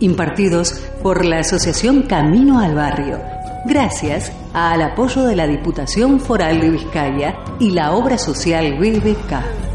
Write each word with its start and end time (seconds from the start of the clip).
impartidos 0.00 0.74
por 1.02 1.24
la 1.24 1.40
Asociación 1.40 2.02
Camino 2.02 2.60
al 2.60 2.74
Barrio, 2.74 3.20
gracias 3.64 4.32
al 4.52 4.82
apoyo 4.82 5.24
de 5.24 5.36
la 5.36 5.46
Diputación 5.46 6.20
Foral 6.20 6.60
de 6.60 6.70
Vizcaya 6.70 7.36
y 7.58 7.70
la 7.70 7.92
obra 7.92 8.18
social 8.18 8.78
BBK. 8.78 9.65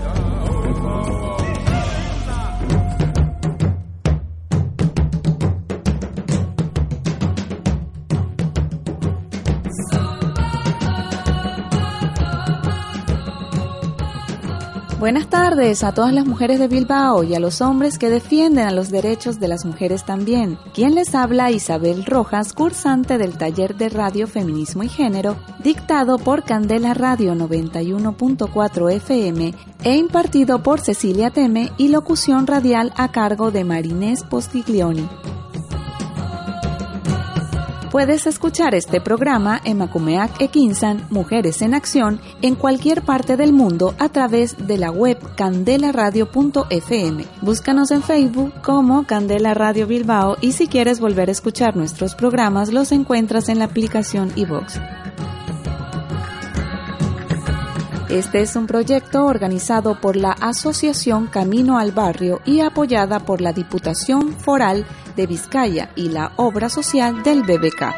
Buenas 15.11 15.29
tardes 15.29 15.83
a 15.83 15.93
todas 15.93 16.13
las 16.13 16.25
mujeres 16.25 16.57
de 16.57 16.69
Bilbao 16.69 17.25
y 17.25 17.35
a 17.35 17.39
los 17.41 17.59
hombres 17.59 17.99
que 17.99 18.09
defienden 18.09 18.65
a 18.65 18.71
los 18.71 18.91
derechos 18.91 19.41
de 19.41 19.49
las 19.49 19.65
mujeres 19.65 20.05
también. 20.05 20.57
Quien 20.73 20.95
les 20.95 21.13
habla 21.15 21.51
Isabel 21.51 22.05
Rojas, 22.05 22.53
cursante 22.53 23.17
del 23.17 23.37
taller 23.37 23.75
de 23.75 23.89
radio 23.89 24.25
Feminismo 24.25 24.83
y 24.83 24.87
Género, 24.87 25.35
dictado 25.61 26.17
por 26.17 26.45
Candela 26.45 26.93
Radio 26.93 27.33
91.4 27.35 28.89
FM 28.89 29.53
e 29.83 29.97
impartido 29.97 30.63
por 30.63 30.79
Cecilia 30.79 31.29
Teme 31.29 31.73
y 31.77 31.89
locución 31.89 32.47
radial 32.47 32.93
a 32.95 33.11
cargo 33.11 33.51
de 33.51 33.65
Marinés 33.65 34.23
Postiglioni. 34.23 35.09
Puedes 37.91 38.25
escuchar 38.25 38.73
este 38.73 39.01
programa 39.01 39.59
en 39.65 39.79
Macumeac 39.79 40.39
Ekinsan, 40.39 41.05
Mujeres 41.09 41.61
en 41.61 41.73
Acción, 41.73 42.21
en 42.41 42.55
cualquier 42.55 43.01
parte 43.01 43.35
del 43.35 43.51
mundo 43.51 43.95
a 43.99 44.07
través 44.07 44.55
de 44.65 44.77
la 44.77 44.91
web 44.91 45.19
candelaradio.fm. 45.35 47.25
Búscanos 47.41 47.91
en 47.91 48.01
Facebook 48.01 48.53
como 48.61 49.05
Candela 49.05 49.53
Radio 49.53 49.87
Bilbao 49.87 50.37
y 50.39 50.53
si 50.53 50.67
quieres 50.67 51.01
volver 51.01 51.27
a 51.27 51.33
escuchar 51.33 51.75
nuestros 51.75 52.15
programas 52.15 52.71
los 52.71 52.93
encuentras 52.93 53.49
en 53.49 53.59
la 53.59 53.65
aplicación 53.65 54.31
iVox. 54.37 54.79
Este 58.11 58.41
es 58.41 58.55
un 58.57 58.67
proyecto 58.67 59.25
organizado 59.25 59.99
por 59.99 60.17
la 60.17 60.31
Asociación 60.31 61.27
Camino 61.27 61.77
al 61.77 61.93
Barrio 61.93 62.41
y 62.45 62.59
apoyada 62.59 63.19
por 63.19 63.39
la 63.39 63.53
Diputación 63.53 64.33
Foral 64.33 64.85
de 65.15 65.27
Vizcaya 65.27 65.91
y 65.95 66.09
la 66.09 66.33
Obra 66.37 66.69
Social 66.69 67.23
del 67.23 67.43
BBK. 67.43 67.93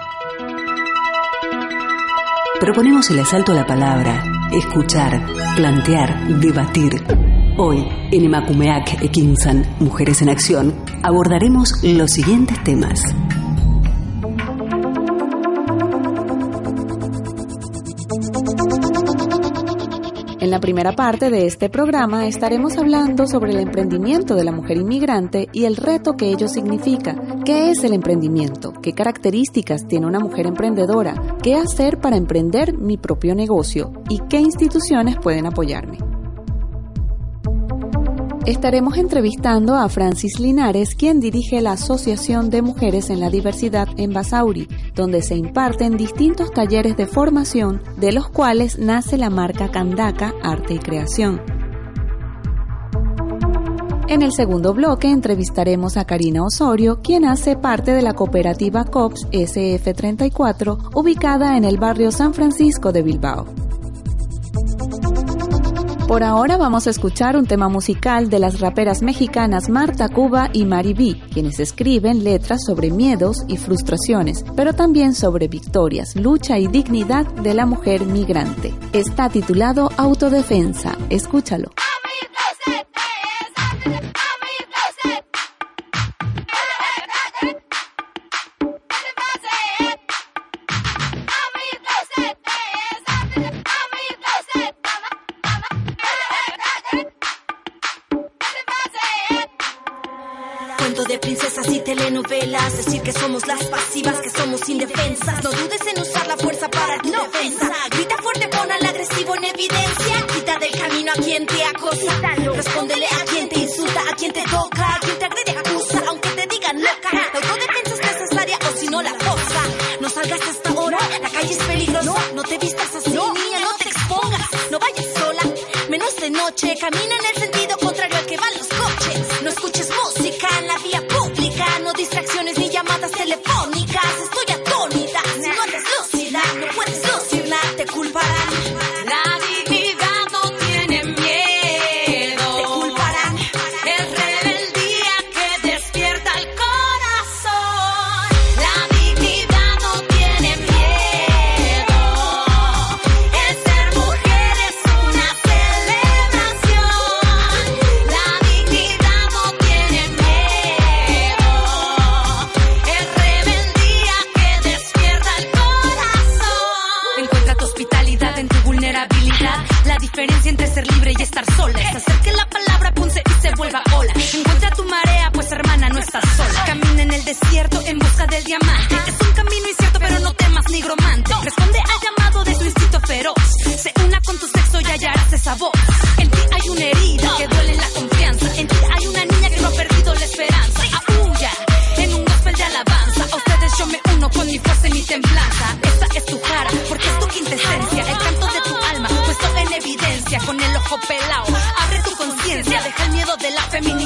Proponemos 2.60 3.10
el 3.12 3.20
asalto 3.20 3.52
a 3.52 3.56
la 3.56 3.66
palabra, 3.66 4.24
escuchar, 4.52 5.22
plantear, 5.56 6.28
debatir. 6.40 7.04
Hoy, 7.58 7.86
en 8.12 8.26
Emakumeak 8.26 9.04
Ekinsan, 9.04 9.66
Mujeres 9.80 10.22
en 10.22 10.30
Acción, 10.30 10.74
abordaremos 11.04 11.84
los 11.84 12.12
siguientes 12.12 12.64
temas. 12.64 13.02
La 20.54 20.60
primera 20.60 20.92
parte 20.92 21.32
de 21.32 21.48
este 21.48 21.68
programa 21.68 22.28
estaremos 22.28 22.78
hablando 22.78 23.26
sobre 23.26 23.54
el 23.54 23.60
emprendimiento 23.60 24.36
de 24.36 24.44
la 24.44 24.52
mujer 24.52 24.78
inmigrante 24.78 25.50
y 25.52 25.66
el 25.66 25.76
reto 25.76 26.14
que 26.16 26.30
ello 26.30 26.48
significa. 26.48 27.16
¿Qué 27.44 27.72
es 27.72 27.84
el 27.84 27.92
emprendimiento? 27.92 28.72
¿Qué 28.72 28.94
características 28.94 29.88
tiene 29.88 30.06
una 30.06 30.20
mujer 30.20 30.46
emprendedora? 30.46 31.16
¿Qué 31.42 31.56
hacer 31.56 32.00
para 32.00 32.18
emprender 32.18 32.78
mi 32.78 32.98
propio 32.98 33.34
negocio? 33.34 33.94
¿Y 34.10 34.20
qué 34.30 34.42
instituciones 34.42 35.18
pueden 35.18 35.48
apoyarme? 35.48 36.13
Estaremos 38.46 38.98
entrevistando 38.98 39.76
a 39.76 39.88
Francis 39.88 40.38
Linares, 40.38 40.96
quien 40.96 41.22
dirige 41.22 41.62
la 41.62 41.74
Asociación 41.74 42.50
de 42.50 42.62
Mujeres 42.62 43.10
en 43.10 43.22
la 43.22 43.30
Diversidad 43.30 43.88
en 43.96 44.12
Basauri, 44.12 44.68
donde 44.94 45.22
se 45.22 45.38
imparten 45.38 45.96
distintos 45.96 46.52
talleres 46.52 46.98
de 46.98 47.08
formación, 47.08 47.82
de 47.96 48.12
los 48.12 48.28
cuales 48.28 48.78
nace 48.78 49.18
la 49.18 49.30
marca 49.30 49.70
Candaka 49.72 50.34
Arte 50.44 50.74
y 50.74 50.80
Creación. 50.80 51.42
En 54.10 54.22
el 54.22 54.34
segundo 54.34 54.74
bloque 54.74 55.10
entrevistaremos 55.10 55.96
a 55.96 56.04
Karina 56.04 56.44
Osorio, 56.44 57.00
quien 57.02 57.24
hace 57.24 57.56
parte 57.56 57.92
de 57.92 58.02
la 58.02 58.14
cooperativa 58.14 58.84
COPS 58.84 59.30
SF34, 59.32 60.92
ubicada 60.94 61.56
en 61.56 61.64
el 61.64 61.78
barrio 61.78 62.12
San 62.12 62.34
Francisco 62.34 62.92
de 62.92 63.04
Bilbao. 63.04 63.46
Por 66.08 66.22
ahora 66.22 66.58
vamos 66.58 66.86
a 66.86 66.90
escuchar 66.90 67.38
un 67.38 67.46
tema 67.46 67.70
musical 67.70 68.30
de 68.30 68.38
las 68.38 68.60
raperas 68.60 69.02
mexicanas 69.02 69.70
Marta 69.70 70.10
Cuba 70.10 70.50
y 70.52 70.66
Mari 70.66 70.94
B, 70.94 71.22
quienes 71.34 71.60
escriben 71.62 72.24
letras 72.26 72.66
sobre 72.66 72.92
miedos 72.92 73.38
y 73.48 73.58
frustraciones, 73.58 74.44
pero 74.56 74.74
también 74.74 75.16
sobre 75.16 75.48
victorias, 75.48 76.16
lucha 76.16 76.60
y 76.60 76.68
dignidad 76.68 77.26
de 77.26 77.54
la 77.54 77.66
mujer 77.66 78.06
migrante. 78.06 78.74
Está 78.92 79.30
titulado 79.30 79.90
Autodefensa. 79.98 80.98
Escúchalo. 81.10 81.70
Quien 111.46 111.60
te 111.60 111.66
acosa. 111.66 112.54
Respóndele 112.54 113.06
a 113.06 113.26
quien 113.26 113.50
te 113.50 113.60
insulta, 113.60 114.02
a 114.02 114.16
quien 114.16 114.32
te 114.32 114.44
toca, 114.44 114.96
a 114.96 115.00
quien 115.00 115.18
te 115.20 115.26
agrede, 115.26 115.52
acusa, 115.52 116.04
aunque 116.08 116.30
te 116.30 116.48
digan 116.48 116.82
loca. 116.82 117.10
La 117.12 117.40
autodefensa 117.40 117.94
es 117.94 118.20
necesaria 118.20 118.60
o 118.70 118.78
si 118.78 118.88
no 118.88 119.02
la 119.02 119.12
cosa. 119.12 119.62
No 120.00 120.10
salgas 120.10 120.42
a 120.42 120.52
esta 120.52 120.72
hora, 120.74 120.98
la 121.22 121.30
calle 121.30 121.54
es 121.54 121.64
peligrosa. 121.64 122.14
No 122.36 122.44
te 122.44 122.58
vistas 122.58 122.96
así, 122.96 123.10
niña, 123.10 123.60
no 123.60 123.76
te 123.78 123.90
expongas. 123.90 124.50
No 124.72 124.80
vayas 124.80 125.08
sola, 125.18 125.42
menos 125.90 126.16
de 126.18 126.30
noche. 126.30 126.78
Camina 126.80 127.16
en 127.16 127.26
el 127.36 127.42
sentido 127.42 127.78
contrario 127.78 128.18
al 128.18 128.26
que 128.26 128.38
van 128.38 128.54
los 128.58 128.68
coches. 128.68 129.42
No 129.44 129.50
escuches 129.50 129.90
música 129.90 130.48
en 130.60 130.68
la 130.68 130.78
vía 130.78 131.08
pública, 131.08 131.66
no 131.84 131.94
distracciones 131.94 132.58
ni 132.58 132.70
llamadas 132.70 133.12
telefónicas. 133.12 133.53
Sola 171.64 171.80
es 171.80 171.96
hacer 171.96 172.20
que 172.20 172.32
la 172.34 172.46
palabra 172.50 172.94
punce 172.94 173.24
y 173.26 173.42
se 173.42 173.56
vuelva 173.56 173.82
ola. 173.96 174.14
Encuentra 174.14 174.70
tu 174.72 174.84
marea, 174.86 175.32
pues 175.32 175.52
hermana, 175.52 175.90
no 175.90 176.00
estás 176.00 176.24
sola. 176.36 176.66
Camina 176.66 177.02
en 177.04 177.14
el 177.14 177.24
desierto 177.24 177.82
en 177.86 178.00
busca 178.00 178.26
del 178.28 178.44
diamante. 178.44 178.96
Es 179.08 179.28
un 179.28 179.34
camino 179.34 179.70
incierto, 179.70 180.00
pero 180.00 180.20
no 180.20 180.34
temas 180.34 180.70
nigromante. 180.70 181.34
Responde 181.44 181.80
al 181.80 182.00
llamado 182.02 182.44
de 182.44 182.56
tu 182.56 182.66
instinto 182.66 183.00
feroz. 183.02 183.36
Se 183.78 183.94
una 184.06 184.20
con 184.22 184.38
tu 184.40 184.48
sexo 184.48 184.82
y 184.82 184.86
hallarás 184.86 185.34
esa 185.34 185.56
voz. 185.56 185.72
En 186.18 186.30
ti 186.30 186.40
hay 186.52 186.70
una 186.70 186.86
herida 186.86 187.38
que 187.38 187.48
pelado. 201.00 201.46
Abre 201.84 202.00
tu 202.04 202.16
conciencia, 202.16 202.82
deja 202.82 203.06
el 203.06 203.12
miedo 203.12 203.36
de 203.38 203.52
la 203.52 203.62
feminidad 203.64 204.03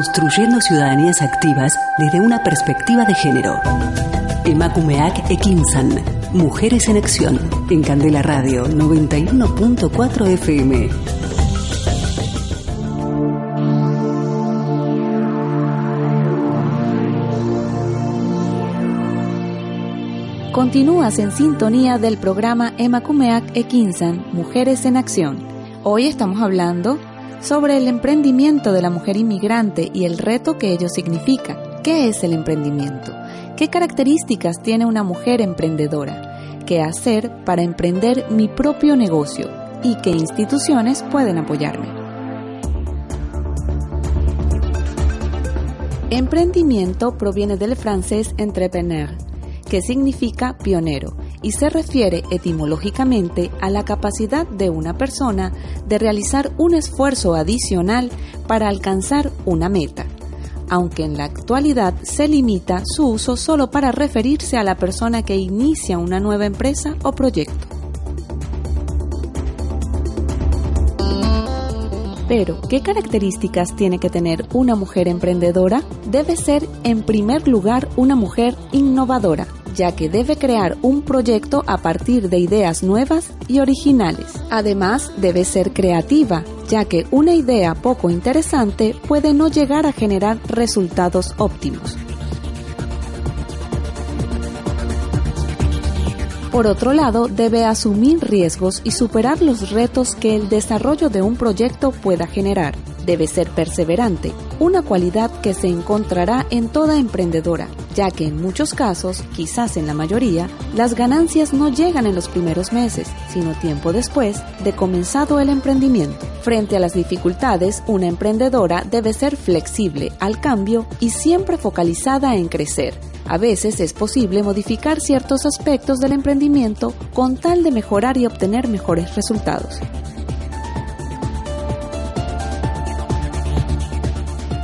construyendo 0.00 0.62
ciudadanías 0.62 1.20
activas 1.20 1.78
desde 1.98 2.22
una 2.22 2.42
perspectiva 2.42 3.04
de 3.04 3.14
género. 3.14 3.60
Emakumeak 4.46 5.30
Ekinsan. 5.30 5.90
Mujeres 6.32 6.88
en 6.88 6.96
Acción. 6.96 7.38
En 7.68 7.82
Candela 7.82 8.22
Radio 8.22 8.64
91.4 8.64 10.26
FM. 10.26 10.88
Continúas 20.50 21.18
en 21.18 21.30
sintonía 21.30 21.98
del 21.98 22.16
programa 22.16 22.72
Emakumeak 22.78 23.54
Ekinsan, 23.54 24.24
Mujeres 24.32 24.86
en 24.86 24.96
Acción. 24.96 25.36
Hoy 25.84 26.06
estamos 26.06 26.40
hablando 26.40 26.98
sobre 27.40 27.76
el 27.76 27.88
emprendimiento 27.88 28.72
de 28.72 28.82
la 28.82 28.90
mujer 28.90 29.16
inmigrante 29.16 29.90
y 29.92 30.04
el 30.04 30.18
reto 30.18 30.58
que 30.58 30.72
ello 30.72 30.88
significa. 30.88 31.80
¿Qué 31.82 32.08
es 32.08 32.22
el 32.22 32.32
emprendimiento? 32.32 33.12
¿Qué 33.56 33.68
características 33.68 34.62
tiene 34.62 34.84
una 34.84 35.02
mujer 35.02 35.40
emprendedora? 35.40 36.58
¿Qué 36.66 36.82
hacer 36.82 37.44
para 37.44 37.62
emprender 37.62 38.26
mi 38.30 38.48
propio 38.48 38.96
negocio? 38.96 39.50
¿Y 39.82 39.96
qué 39.96 40.10
instituciones 40.10 41.02
pueden 41.10 41.38
apoyarme? 41.38 41.88
Emprendimiento 46.10 47.16
proviene 47.16 47.56
del 47.56 47.76
francés 47.76 48.34
entrepreneur, 48.36 49.10
que 49.68 49.80
significa 49.80 50.58
pionero 50.58 51.19
y 51.42 51.52
se 51.52 51.70
refiere 51.70 52.22
etimológicamente 52.30 53.50
a 53.60 53.70
la 53.70 53.84
capacidad 53.84 54.46
de 54.46 54.70
una 54.70 54.96
persona 54.96 55.52
de 55.86 55.98
realizar 55.98 56.52
un 56.58 56.74
esfuerzo 56.74 57.34
adicional 57.34 58.10
para 58.46 58.68
alcanzar 58.68 59.30
una 59.46 59.68
meta, 59.68 60.06
aunque 60.68 61.04
en 61.04 61.16
la 61.16 61.24
actualidad 61.24 61.94
se 62.02 62.28
limita 62.28 62.82
su 62.84 63.08
uso 63.08 63.36
solo 63.36 63.70
para 63.70 63.92
referirse 63.92 64.56
a 64.56 64.64
la 64.64 64.76
persona 64.76 65.22
que 65.22 65.36
inicia 65.36 65.98
una 65.98 66.20
nueva 66.20 66.46
empresa 66.46 66.96
o 67.02 67.12
proyecto. 67.12 67.80
Pero, 72.30 72.60
¿qué 72.68 72.80
características 72.80 73.74
tiene 73.74 73.98
que 73.98 74.08
tener 74.08 74.46
una 74.52 74.76
mujer 74.76 75.08
emprendedora? 75.08 75.82
Debe 76.08 76.36
ser, 76.36 76.64
en 76.84 77.02
primer 77.02 77.48
lugar, 77.48 77.88
una 77.96 78.14
mujer 78.14 78.54
innovadora, 78.70 79.48
ya 79.74 79.92
que 79.92 80.08
debe 80.08 80.36
crear 80.36 80.76
un 80.82 81.02
proyecto 81.02 81.62
a 81.66 81.78
partir 81.78 82.28
de 82.28 82.38
ideas 82.38 82.82
nuevas 82.82 83.30
y 83.48 83.60
originales. 83.60 84.26
Además, 84.50 85.12
debe 85.16 85.44
ser 85.44 85.72
creativa, 85.72 86.44
ya 86.68 86.84
que 86.84 87.06
una 87.10 87.34
idea 87.34 87.74
poco 87.74 88.10
interesante 88.10 88.94
puede 89.06 89.34
no 89.34 89.48
llegar 89.48 89.86
a 89.86 89.92
generar 89.92 90.38
resultados 90.48 91.34
óptimos. 91.38 91.96
Por 96.50 96.66
otro 96.66 96.92
lado, 96.92 97.28
debe 97.28 97.64
asumir 97.64 98.18
riesgos 98.20 98.80
y 98.82 98.90
superar 98.90 99.40
los 99.40 99.70
retos 99.70 100.16
que 100.16 100.34
el 100.34 100.48
desarrollo 100.48 101.08
de 101.08 101.22
un 101.22 101.36
proyecto 101.36 101.92
pueda 101.92 102.26
generar. 102.26 102.74
Debe 103.10 103.26
ser 103.26 103.50
perseverante, 103.50 104.32
una 104.60 104.82
cualidad 104.82 105.32
que 105.40 105.52
se 105.52 105.66
encontrará 105.66 106.46
en 106.50 106.68
toda 106.68 106.96
emprendedora, 106.96 107.66
ya 107.96 108.12
que 108.12 108.28
en 108.28 108.40
muchos 108.40 108.72
casos, 108.72 109.24
quizás 109.34 109.76
en 109.76 109.88
la 109.88 109.94
mayoría, 109.94 110.48
las 110.76 110.94
ganancias 110.94 111.52
no 111.52 111.70
llegan 111.70 112.06
en 112.06 112.14
los 112.14 112.28
primeros 112.28 112.72
meses, 112.72 113.08
sino 113.28 113.50
tiempo 113.54 113.92
después 113.92 114.40
de 114.62 114.76
comenzado 114.76 115.40
el 115.40 115.48
emprendimiento. 115.48 116.24
Frente 116.42 116.76
a 116.76 116.78
las 116.78 116.94
dificultades, 116.94 117.82
una 117.88 118.06
emprendedora 118.06 118.84
debe 118.88 119.12
ser 119.12 119.34
flexible 119.36 120.12
al 120.20 120.40
cambio 120.40 120.86
y 121.00 121.10
siempre 121.10 121.58
focalizada 121.58 122.36
en 122.36 122.46
crecer. 122.46 122.94
A 123.26 123.38
veces 123.38 123.80
es 123.80 123.92
posible 123.92 124.44
modificar 124.44 125.00
ciertos 125.00 125.46
aspectos 125.46 125.98
del 125.98 126.12
emprendimiento 126.12 126.94
con 127.12 127.36
tal 127.36 127.64
de 127.64 127.72
mejorar 127.72 128.16
y 128.18 128.26
obtener 128.26 128.68
mejores 128.68 129.16
resultados. 129.16 129.80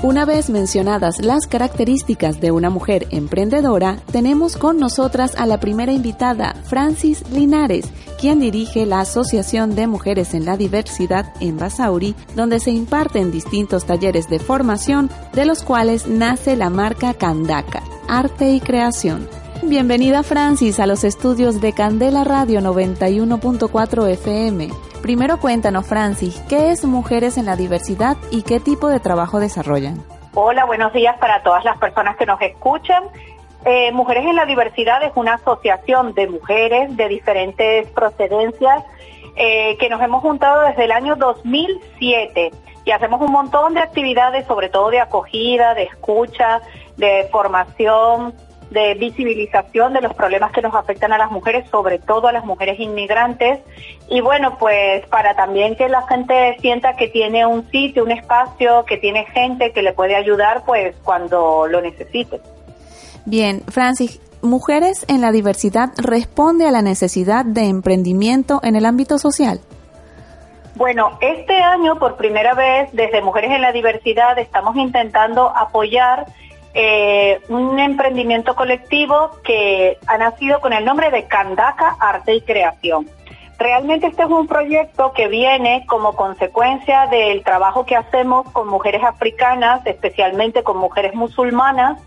Una 0.06 0.25
vez 0.25 0.50
mencionadas 0.50 1.18
las 1.18 1.48
características 1.48 2.40
de 2.40 2.52
una 2.52 2.70
mujer 2.70 3.08
emprendedora, 3.10 3.98
tenemos 4.12 4.56
con 4.56 4.78
nosotras 4.78 5.34
a 5.36 5.46
la 5.46 5.58
primera 5.58 5.90
invitada, 5.90 6.54
Francis 6.62 7.28
Linares, 7.32 7.86
quien 8.20 8.38
dirige 8.38 8.86
la 8.86 9.00
Asociación 9.00 9.75
de 9.75 9.88
Mujeres 9.88 10.32
en 10.34 10.44
la 10.44 10.56
Diversidad 10.56 11.34
en 11.40 11.56
Basauri, 11.56 12.14
donde 12.36 12.60
se 12.60 12.70
imparten 12.70 13.32
distintos 13.32 13.84
talleres 13.84 14.30
de 14.30 14.38
formación, 14.38 15.10
de 15.34 15.44
los 15.44 15.64
cuales 15.64 16.06
nace 16.06 16.54
la 16.54 16.70
marca 16.70 17.12
Candaka, 17.12 17.82
Arte 18.06 18.52
y 18.52 18.60
Creación. 18.60 19.28
Bienvenida 19.68 20.23
Francis 20.23 20.78
a 20.78 20.87
los 20.87 21.02
estudios 21.02 21.61
de 21.61 21.73
Candela 21.73 22.23
Radio 22.23 22.61
91.4 22.61 24.08
FM. 24.11 24.68
Primero 25.02 25.40
cuéntanos 25.40 25.88
Francis, 25.88 26.40
¿qué 26.49 26.70
es 26.70 26.85
Mujeres 26.85 27.37
en 27.37 27.46
la 27.46 27.56
Diversidad 27.56 28.16
y 28.30 28.42
qué 28.44 28.61
tipo 28.61 28.88
de 28.88 29.00
trabajo 29.00 29.40
desarrollan? 29.40 30.04
Hola, 30.35 30.66
buenos 30.66 30.92
días 30.92 31.18
para 31.18 31.42
todas 31.42 31.64
las 31.64 31.78
personas 31.78 32.16
que 32.16 32.26
nos 32.26 32.40
escuchan. 32.40 33.02
Eh, 33.64 33.90
mujeres 33.90 34.25
en 34.26 34.37
la 34.37 34.46
Diversidad 34.46 35.02
es 35.02 35.11
una 35.16 35.35
asociación 35.35 36.14
de 36.14 36.28
mujeres 36.28 36.96
de 36.96 37.08
diferentes 37.08 37.90
procedencias 37.90 38.85
eh, 39.35 39.76
que 39.78 39.88
nos 39.88 40.00
hemos 40.00 40.23
juntado 40.23 40.61
desde 40.61 40.85
el 40.85 40.92
año 40.92 41.16
2007 41.16 42.52
y 42.85 42.90
hacemos 42.92 43.20
un 43.20 43.32
montón 43.32 43.75
de 43.75 43.80
actividades, 43.80 44.46
sobre 44.46 44.68
todo 44.68 44.90
de 44.90 45.00
acogida, 45.00 45.75
de 45.75 45.82
escucha, 45.82 46.62
de 46.96 47.28
formación, 47.32 48.32
de 48.70 48.94
visibilización 48.94 49.92
de 49.92 50.00
los 50.00 50.14
problemas 50.14 50.52
que 50.52 50.62
nos 50.62 50.75
afectan 50.75 51.12
a 51.12 51.18
las 51.18 51.30
mujeres, 51.30 51.68
sobre 51.70 51.99
todo 51.99 52.28
a 52.28 52.32
las 52.32 52.44
mujeres 52.44 52.80
inmigrantes. 52.80 53.61
Y 54.08 54.20
bueno, 54.20 54.56
pues 54.58 55.06
para 55.06 55.35
también 55.35 55.76
que 55.76 55.88
la 55.88 56.02
gente 56.06 56.56
sienta 56.61 56.96
que 56.96 57.08
tiene 57.08 57.46
un 57.46 57.68
sitio, 57.70 58.04
un 58.04 58.11
espacio, 58.11 58.85
que 58.85 58.96
tiene 58.96 59.26
gente 59.26 59.73
que 59.73 59.82
le 59.82 59.92
puede 59.92 60.16
ayudar, 60.16 60.64
pues 60.64 60.96
cuando 61.04 61.66
lo 61.68 61.80
necesite. 61.80 62.40
Bien, 63.25 63.62
Francis, 63.68 64.20
Mujeres 64.42 65.04
en 65.08 65.23
la 65.23 65.32
Diversidad 65.32 65.88
responde 65.96 66.66
a 66.66 66.70
la 66.70 66.82
necesidad 66.82 67.44
de 67.44 67.64
emprendimiento 67.64 68.61
en 68.62 68.76
el 68.76 68.87
ámbito 68.87 69.18
social. 69.18 69.61
Bueno, 70.76 71.18
este 71.23 71.54
año 71.54 71.99
por 71.99 72.16
primera 72.16 72.54
vez 72.54 72.90
desde 72.92 73.23
Mujeres 73.23 73.50
en 73.50 73.62
la 73.62 73.73
Diversidad 73.73 74.38
estamos 74.38 74.76
intentando 74.76 75.50
apoyar 75.56 76.26
eh, 76.78 77.40
un 77.49 77.78
emprendimiento 77.78 78.54
colectivo 78.54 79.30
que 79.42 79.97
ha 80.06 80.18
nacido 80.18 80.61
con 80.61 80.75
el 80.75 80.85
nombre 80.85 81.11
de 81.11 81.26
Candaka 81.26 81.97
Arte 81.99 82.35
y 82.35 82.42
Creación. 82.42 83.09
Realmente 83.59 84.09
este 84.09 84.25
es 84.25 84.28
un 84.28 84.47
proyecto 84.47 85.14
que 85.14 85.28
viene 85.28 85.87
como 85.87 86.14
consecuencia 86.14 87.06
del 87.06 87.42
trabajo 87.45 87.87
que 87.87 87.97
hacemos 87.97 88.50
con 88.52 88.68
mujeres 88.68 89.02
africanas, 89.02 89.80
especialmente 89.87 90.62
con 90.62 90.76
mujeres 90.76 91.14
musulmanas, 91.14 91.99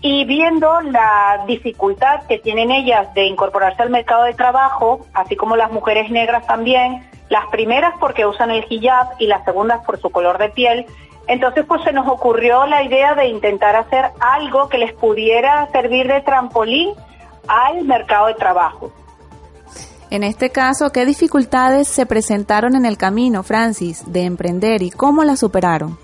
y 0.00 0.24
viendo 0.24 0.80
la 0.80 1.44
dificultad 1.46 2.26
que 2.26 2.38
tienen 2.38 2.72
ellas 2.72 3.14
de 3.14 3.26
incorporarse 3.26 3.82
al 3.82 3.90
mercado 3.90 4.24
de 4.24 4.34
trabajo, 4.34 5.06
así 5.14 5.36
como 5.36 5.54
las 5.54 5.70
mujeres 5.70 6.10
negras 6.10 6.44
también, 6.44 7.08
las 7.28 7.46
primeras 7.52 7.94
porque 8.00 8.26
usan 8.26 8.50
el 8.50 8.66
hijab 8.68 9.06
y 9.20 9.28
las 9.28 9.44
segundas 9.44 9.84
por 9.84 10.00
su 10.00 10.10
color 10.10 10.38
de 10.38 10.48
piel, 10.48 10.86
entonces 11.28 11.64
pues 11.66 11.82
se 11.84 11.92
nos 11.92 12.08
ocurrió 12.08 12.66
la 12.66 12.82
idea 12.82 13.14
de 13.14 13.28
intentar 13.28 13.76
hacer 13.76 14.06
algo 14.18 14.68
que 14.68 14.78
les 14.78 14.92
pudiera 14.94 15.70
servir 15.70 16.08
de 16.08 16.20
trampolín 16.22 16.94
al 17.46 17.84
mercado 17.84 18.26
de 18.26 18.34
trabajo. 18.34 18.90
En 20.10 20.24
este 20.24 20.50
caso, 20.50 20.90
¿qué 20.90 21.04
dificultades 21.04 21.86
se 21.86 22.06
presentaron 22.06 22.74
en 22.74 22.86
el 22.86 22.96
camino, 22.96 23.42
Francis, 23.42 24.10
de 24.10 24.24
emprender 24.24 24.82
y 24.82 24.90
cómo 24.90 25.22
las 25.22 25.40
superaron? 25.40 25.98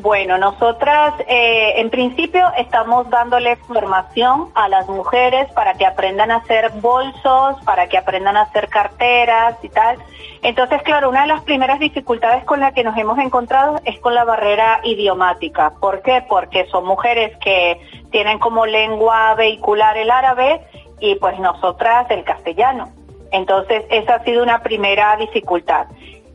Bueno, 0.00 0.38
nosotras 0.38 1.14
eh, 1.26 1.80
en 1.80 1.90
principio 1.90 2.46
estamos 2.56 3.10
dándole 3.10 3.56
formación 3.56 4.48
a 4.54 4.68
las 4.68 4.88
mujeres 4.88 5.50
para 5.54 5.74
que 5.74 5.86
aprendan 5.86 6.30
a 6.30 6.36
hacer 6.36 6.70
bolsos, 6.80 7.56
para 7.64 7.88
que 7.88 7.98
aprendan 7.98 8.36
a 8.36 8.42
hacer 8.42 8.68
carteras 8.68 9.56
y 9.60 9.68
tal. 9.68 9.98
Entonces, 10.42 10.82
claro, 10.82 11.08
una 11.08 11.22
de 11.22 11.26
las 11.26 11.42
primeras 11.42 11.80
dificultades 11.80 12.44
con 12.44 12.60
la 12.60 12.70
que 12.70 12.84
nos 12.84 12.96
hemos 12.96 13.18
encontrado 13.18 13.80
es 13.84 13.98
con 13.98 14.14
la 14.14 14.22
barrera 14.22 14.80
idiomática. 14.84 15.72
¿Por 15.80 16.00
qué? 16.02 16.24
Porque 16.28 16.66
son 16.66 16.86
mujeres 16.86 17.36
que 17.38 17.80
tienen 18.12 18.38
como 18.38 18.66
lengua 18.66 19.34
vehicular 19.34 19.96
el 19.96 20.12
árabe 20.12 20.60
y 21.00 21.16
pues 21.16 21.40
nosotras 21.40 22.08
el 22.10 22.22
castellano. 22.22 22.92
Entonces, 23.32 23.84
esa 23.90 24.14
ha 24.14 24.24
sido 24.24 24.44
una 24.44 24.62
primera 24.62 25.16
dificultad. 25.16 25.88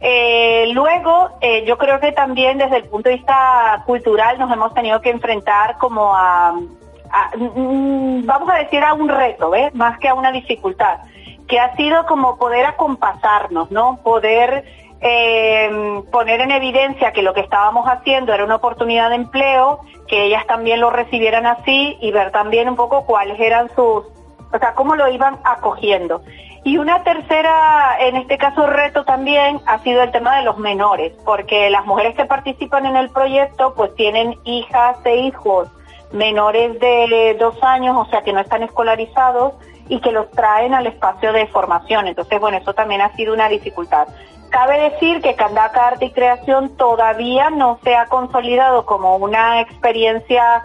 Eh, 0.06 0.68
luego, 0.74 1.30
eh, 1.40 1.64
yo 1.66 1.78
creo 1.78 2.02
que 2.02 2.12
también 2.12 2.58
desde 2.58 2.76
el 2.76 2.84
punto 2.90 3.08
de 3.08 3.16
vista 3.16 3.82
cultural 3.86 4.38
nos 4.38 4.52
hemos 4.52 4.74
tenido 4.74 5.00
que 5.00 5.10
enfrentar 5.10 5.78
como 5.78 6.14
a, 6.14 6.52
mm, 7.38 8.26
vamos 8.26 8.50
a 8.50 8.56
decir, 8.56 8.84
a 8.84 8.94
un 8.94 9.08
reto, 9.08 9.50
¿ves? 9.50 9.74
Más 9.74 9.98
que 10.00 10.10
a 10.10 10.14
una 10.14 10.34
dificultad, 10.34 11.00
que 11.48 11.58
ha 11.58 11.74
sido 11.78 12.06
como 12.06 12.38
poder 12.38 12.66
acompasarnos, 12.66 13.72
¿no? 13.72 14.02
Poder 14.04 14.66
eh, 15.00 16.02
poner 16.12 16.42
en 16.42 16.52
evidencia 16.52 17.14
que 17.14 17.22
lo 17.22 17.34
que 17.34 17.40
estábamos 17.40 17.88
haciendo 17.88 18.34
era 18.34 18.44
una 18.44 18.56
oportunidad 18.56 19.10
de 19.10 19.16
empleo, 19.16 19.80
que 20.10 20.26
ellas 20.26 20.46
también 20.48 20.82
lo 20.82 20.90
recibieran 20.90 21.46
así 21.46 21.98
y 22.02 22.12
ver 22.12 22.32
también 22.32 22.68
un 22.68 22.76
poco 22.76 23.06
cuáles 23.06 23.40
eran 23.40 23.70
sus, 23.70 24.04
o 24.54 24.60
sea, 24.60 24.74
cómo 24.76 24.98
lo 24.98 25.08
iban 25.08 25.40
acogiendo. 25.46 26.24
Y 26.66 26.78
una 26.78 27.04
tercera, 27.04 27.98
en 28.00 28.16
este 28.16 28.38
caso 28.38 28.66
reto 28.68 29.04
también, 29.04 29.60
ha 29.66 29.80
sido 29.80 30.02
el 30.02 30.12
tema 30.12 30.38
de 30.38 30.44
los 30.44 30.58
menores, 30.58 31.12
porque 31.26 31.70
las 31.70 31.86
mujeres 31.86 32.16
que 32.16 32.24
participan 32.26 32.86
en 32.86 32.96
el 32.96 33.10
proyecto 33.10 33.74
pues 33.76 33.94
tienen 33.96 34.40
hijas 34.46 34.98
e 35.04 35.18
hijos 35.18 35.68
menores 36.14 36.80
de 36.80 37.36
dos 37.38 37.62
años, 37.64 37.98
o 37.98 38.10
sea 38.10 38.22
que 38.22 38.32
no 38.32 38.40
están 38.40 38.64
escolarizados 38.64 39.56
y 39.90 40.00
que 40.00 40.12
los 40.12 40.32
traen 40.32 40.74
al 40.74 40.88
espacio 40.88 41.34
de 41.34 41.48
formación. 41.48 42.08
Entonces, 42.08 42.40
bueno, 42.40 42.58
eso 42.58 42.74
también 42.74 43.02
ha 43.02 43.14
sido 43.16 43.34
una 43.34 43.50
dificultad. 43.50 44.08
Cabe 44.50 44.92
decir 44.92 45.22
que 45.22 45.36
Candaka 45.36 45.88
Arte 45.88 46.06
y 46.06 46.12
Creación 46.12 46.78
todavía 46.78 47.50
no 47.50 47.80
se 47.84 47.96
ha 47.96 48.06
consolidado 48.06 48.86
como 48.86 49.18
una 49.18 49.60
experiencia 49.60 50.62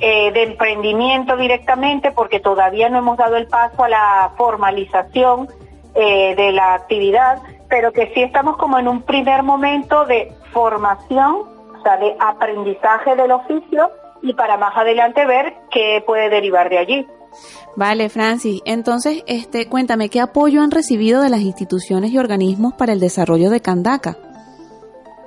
eh, 0.00 0.32
de 0.32 0.42
emprendimiento 0.44 1.36
directamente 1.36 2.10
porque 2.10 2.40
todavía 2.40 2.88
no 2.88 2.98
hemos 2.98 3.18
dado 3.18 3.36
el 3.36 3.46
paso 3.46 3.84
a 3.84 3.88
la 3.88 4.32
formalización 4.36 5.48
eh, 5.94 6.34
de 6.36 6.52
la 6.52 6.74
actividad, 6.74 7.42
pero 7.68 7.92
que 7.92 8.10
sí 8.14 8.22
estamos 8.22 8.56
como 8.56 8.78
en 8.78 8.88
un 8.88 9.02
primer 9.02 9.42
momento 9.42 10.06
de 10.06 10.32
formación, 10.52 11.42
o 11.78 11.82
sea, 11.82 11.96
de 11.98 12.16
aprendizaje 12.18 13.14
del 13.16 13.32
oficio 13.32 13.90
y 14.22 14.32
para 14.34 14.56
más 14.56 14.76
adelante 14.76 15.26
ver 15.26 15.54
qué 15.70 16.02
puede 16.06 16.30
derivar 16.30 16.70
de 16.70 16.78
allí. 16.78 17.06
Vale, 17.76 18.08
Francis. 18.08 18.60
Entonces, 18.64 19.22
este, 19.26 19.68
cuéntame, 19.68 20.08
¿qué 20.08 20.20
apoyo 20.20 20.62
han 20.62 20.70
recibido 20.70 21.22
de 21.22 21.30
las 21.30 21.40
instituciones 21.40 22.10
y 22.10 22.18
organismos 22.18 22.74
para 22.74 22.92
el 22.92 23.00
desarrollo 23.00 23.50
de 23.50 23.60
Candaca? 23.60 24.16